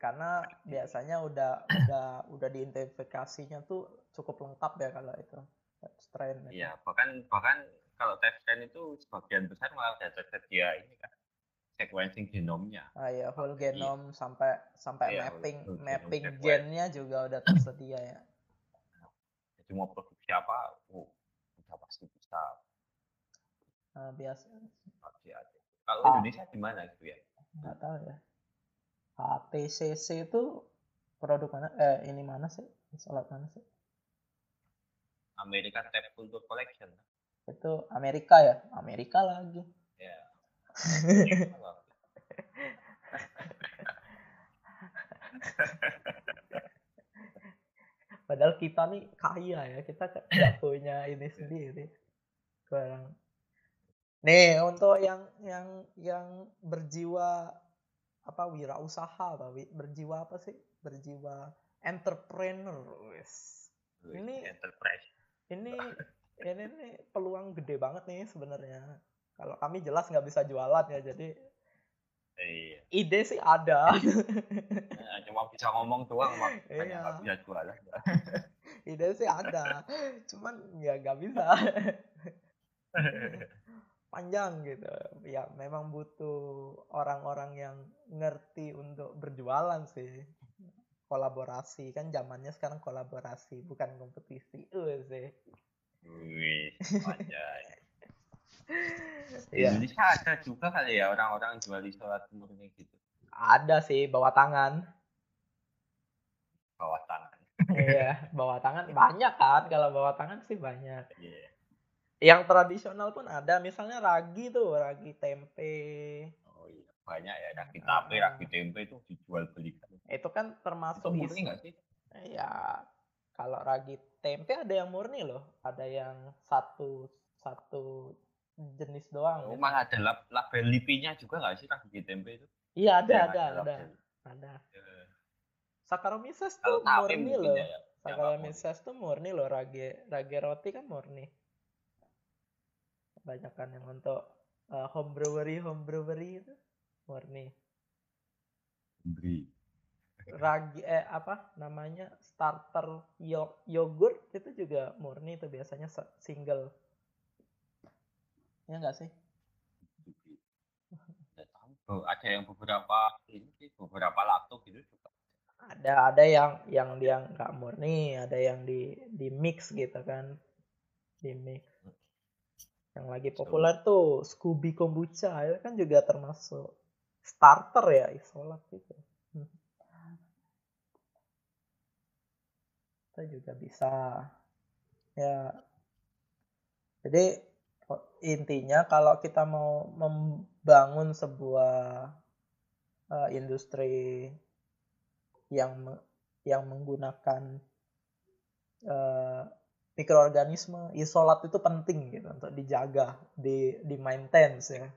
[0.00, 0.30] karena
[0.66, 5.38] biasanya udah udah udah diidentifikasinya tuh cukup lengkap ya kalau itu
[6.02, 6.36] strain.
[6.50, 7.62] Iya bahkan bahkan
[8.00, 11.12] kalau tap stand itu sebagian besar malah sudah tersedia ini kan
[11.80, 12.84] sequencing genomnya.
[12.92, 13.72] Ah ya, whole Iya.
[13.72, 18.18] genome sampai sampai Iya, mapping whole mapping gennya juga udah tersedia ya.
[19.56, 21.08] Jadi mau produksi apa, oh,
[21.64, 22.40] udah pasti bisa
[23.96, 24.46] Nah, biasa.
[25.82, 26.08] Kalau Ah.
[26.14, 27.16] Indonesia di mana gitu ya?
[27.58, 28.16] nggak tahu ya.
[29.18, 30.42] HTCC itu
[31.18, 31.68] produk mana?
[31.76, 32.64] Eh ini mana sih?
[32.94, 33.64] Isolat mana sih?
[35.42, 36.90] American Tap Culture Collection.
[37.50, 38.54] Itu Amerika ya?
[38.76, 39.64] Amerika lagi.
[39.98, 40.29] Ya.
[48.30, 51.90] Padahal kita nih kaya ya, kita nggak punya ini sendiri.
[52.70, 53.10] Kurang.
[54.22, 57.50] Nih untuk yang yang yang berjiwa
[58.22, 60.54] apa wirausaha apa berjiwa apa sih?
[60.78, 61.50] Berjiwa
[61.82, 62.86] entrepreneur.
[63.10, 63.66] wes.
[64.06, 65.06] Ini- enterprise.
[65.50, 65.74] Ini
[66.46, 69.02] ini peluang gede banget nih sebenarnya.
[69.40, 71.28] Kalau kami jelas nggak bisa jualan ya, jadi
[72.40, 72.80] Iya.
[72.88, 73.92] ide sih ada.
[73.92, 76.64] Nah, cuma bisa ngomong doang, mak.
[76.72, 76.98] Hanya Iya.
[77.04, 77.76] nggak bisa jualan.
[78.88, 79.84] ide sih ada,
[80.28, 81.44] cuman ya nggak bisa.
[84.10, 84.90] panjang gitu
[85.22, 87.76] ya memang butuh orang-orang yang
[88.10, 90.26] ngerti untuk berjualan sih
[91.06, 95.30] kolaborasi kan zamannya sekarang kolaborasi bukan kompetisi uh sih
[96.10, 96.74] Wih,
[97.06, 97.79] anjay.
[99.50, 99.74] Iya.
[99.74, 102.94] Indonesia ada juga kali ya orang-orang jual isolat murni gitu.
[103.30, 104.82] ada sih bawa tangan
[106.74, 107.38] Bawah tangan.
[107.76, 111.46] iya bawa tangan banyak kan kalau bawa tangan sih banyak Iya.
[112.18, 115.76] yang tradisional pun ada misalnya ragi tuh ragi tempe
[116.48, 118.32] Oh iya, banyak ya ragi tape, ah.
[118.32, 119.88] ragi tempe itu dijual belikan.
[120.06, 121.72] itu kan Itu termasuk murni is- nggak sih?
[122.26, 122.82] Ya,
[123.32, 127.06] kalau ragi tempe ada yang murni loh, ada yang satu
[127.36, 128.12] satu
[128.78, 129.42] jenis doang.
[129.46, 129.62] Oh, gitu.
[129.62, 132.46] malah ada lab, label lipinya juga nggak sih ragi tempe itu?
[132.76, 133.82] Iya ada Yang ada ada label.
[134.24, 134.52] ada.
[134.74, 135.06] Eh,
[135.88, 137.54] Saccharomyces Kalau tuh murni loh.
[137.56, 137.66] ya.
[137.66, 137.78] ya.
[138.04, 138.04] Murni.
[138.04, 141.26] Saccharomyces tuh murni loh ragi ragi roti kan murni.
[143.16, 144.20] kebanyakan yang untuk
[144.72, 146.54] uh, home brewery home brewery itu
[147.04, 147.52] murni
[149.04, 149.44] Bri.
[150.30, 152.86] ragi eh apa namanya starter
[153.18, 156.70] yo yogurt itu juga murni itu biasanya single
[158.70, 159.10] ya enggak sih?
[161.90, 165.10] Oh, ada yang beberapa ini beberapa laptop gitu juga.
[165.74, 170.38] Ada ada yang yang dia nggak murni ada yang di di mix gitu kan.
[171.18, 171.66] Di mix.
[172.94, 176.70] Yang lagi populer tuh Scooby Kombucha itu kan juga termasuk
[177.26, 178.94] starter ya isolat gitu.
[183.10, 183.90] Kita juga bisa.
[185.18, 185.50] Ya.
[187.02, 187.49] Jadi
[188.20, 192.10] intinya kalau kita mau membangun sebuah
[193.10, 194.28] uh, industri
[195.50, 195.98] yang
[196.46, 197.58] yang menggunakan
[198.86, 199.42] uh,
[199.98, 204.88] mikroorganisme isolat itu penting gitu untuk dijaga di di maintenance ya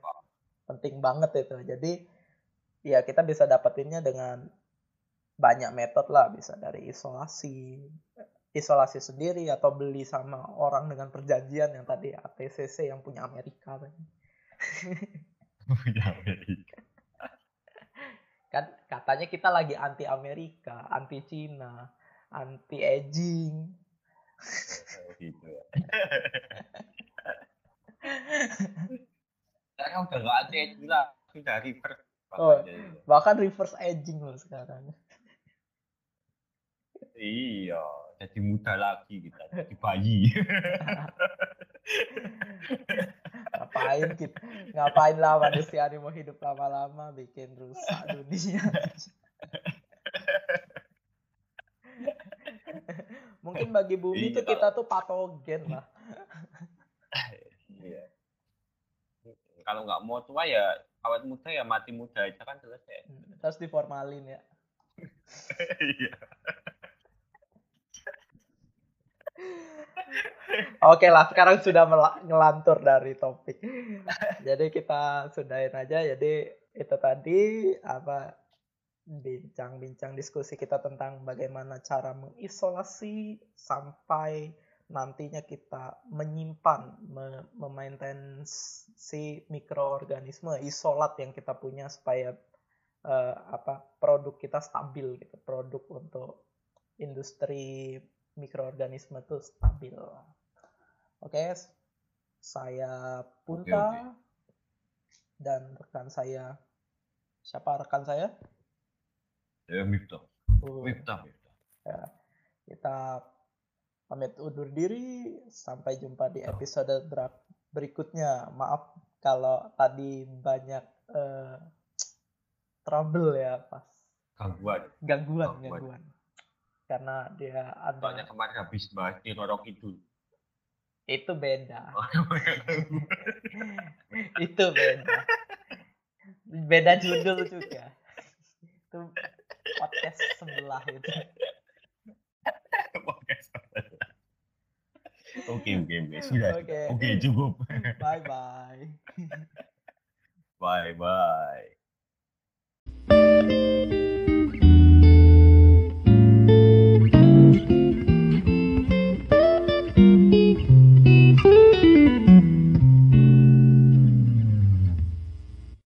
[0.68, 1.56] penting banget itu.
[1.64, 1.92] Jadi
[2.84, 4.48] ya kita bisa dapetinnya dengan
[5.36, 6.32] banyak metode lah.
[6.32, 7.84] Bisa dari isolasi
[8.54, 13.74] isolasi sendiri atau beli sama orang dengan perjanjian yang tadi ATCC yang punya Amerika
[15.82, 16.78] punya Amerika.
[18.54, 21.90] Kan katanya kita lagi anti Amerika anti Cina
[22.30, 23.54] anti aging
[25.02, 25.64] oh, gitu ya.
[29.74, 32.06] Sekarang udah gak anti aging lah sudah reverse.
[32.38, 32.62] Oh,
[33.10, 34.94] bahkan reverse aging loh sekarang.
[37.18, 37.82] Iya
[38.18, 40.30] jadi muda lagi kita jadi bayi.
[43.54, 44.38] Ngapain kita
[44.72, 48.62] ngapain lah manusia ini mau hidup lama-lama bikin rusak dunia.
[53.44, 54.48] Mungkin bagi bumi itu iya.
[54.56, 55.84] kita tuh patogen lah.
[57.84, 58.08] Iya.
[59.64, 63.04] Kalau nggak mau tua ya awet muda ya mati muda aja kan selesai
[63.40, 64.40] terus diformalin ya.
[65.98, 66.14] Iya
[70.84, 71.88] Oke lah, sekarang sudah
[72.24, 73.58] ngelantur dari topik.
[74.46, 76.04] Jadi kita sudahin aja.
[76.04, 78.34] Jadi itu tadi apa
[79.04, 84.52] bincang-bincang diskusi kita tentang bagaimana cara mengisolasi sampai
[84.88, 87.00] nantinya kita menyimpan,
[87.56, 92.36] memaintain si mikroorganisme isolat yang kita punya supaya
[93.04, 96.30] uh, apa produk kita stabil gitu, produk untuk
[97.00, 97.96] industri
[98.34, 99.98] mikroorganisme itu stabil.
[101.22, 101.54] Oke,
[102.42, 104.04] saya Punta okay, okay.
[105.40, 106.58] dan rekan saya
[107.44, 108.32] siapa rekan saya?
[109.68, 110.24] Ya, Miftah.
[110.60, 111.24] Uh, Miftah.
[111.84, 112.00] Ya,
[112.68, 113.24] kita
[114.08, 115.40] pamit undur diri.
[115.48, 117.08] Sampai jumpa di episode
[117.72, 118.52] berikutnya.
[118.52, 118.92] Maaf
[119.24, 121.56] kalau tadi banyak uh,
[122.84, 123.84] trouble ya pas.
[124.36, 124.82] Gangguan.
[125.00, 125.80] Gangguan, gangguan.
[125.80, 126.13] gangguan
[126.84, 129.96] karena dia ada Soalnya kemarin habis bahas di Roro Kidul.
[131.04, 131.92] Itu beda.
[131.92, 132.08] Oh,
[134.44, 135.18] itu beda.
[136.44, 137.92] Beda judul juga.
[138.64, 139.12] Itu
[139.76, 141.12] podcast sebelah itu.
[145.50, 146.62] Oke oke oke sudah.
[146.62, 147.58] Oke okay, cukup.
[148.00, 148.86] Bye bye.
[150.62, 151.74] bye bye.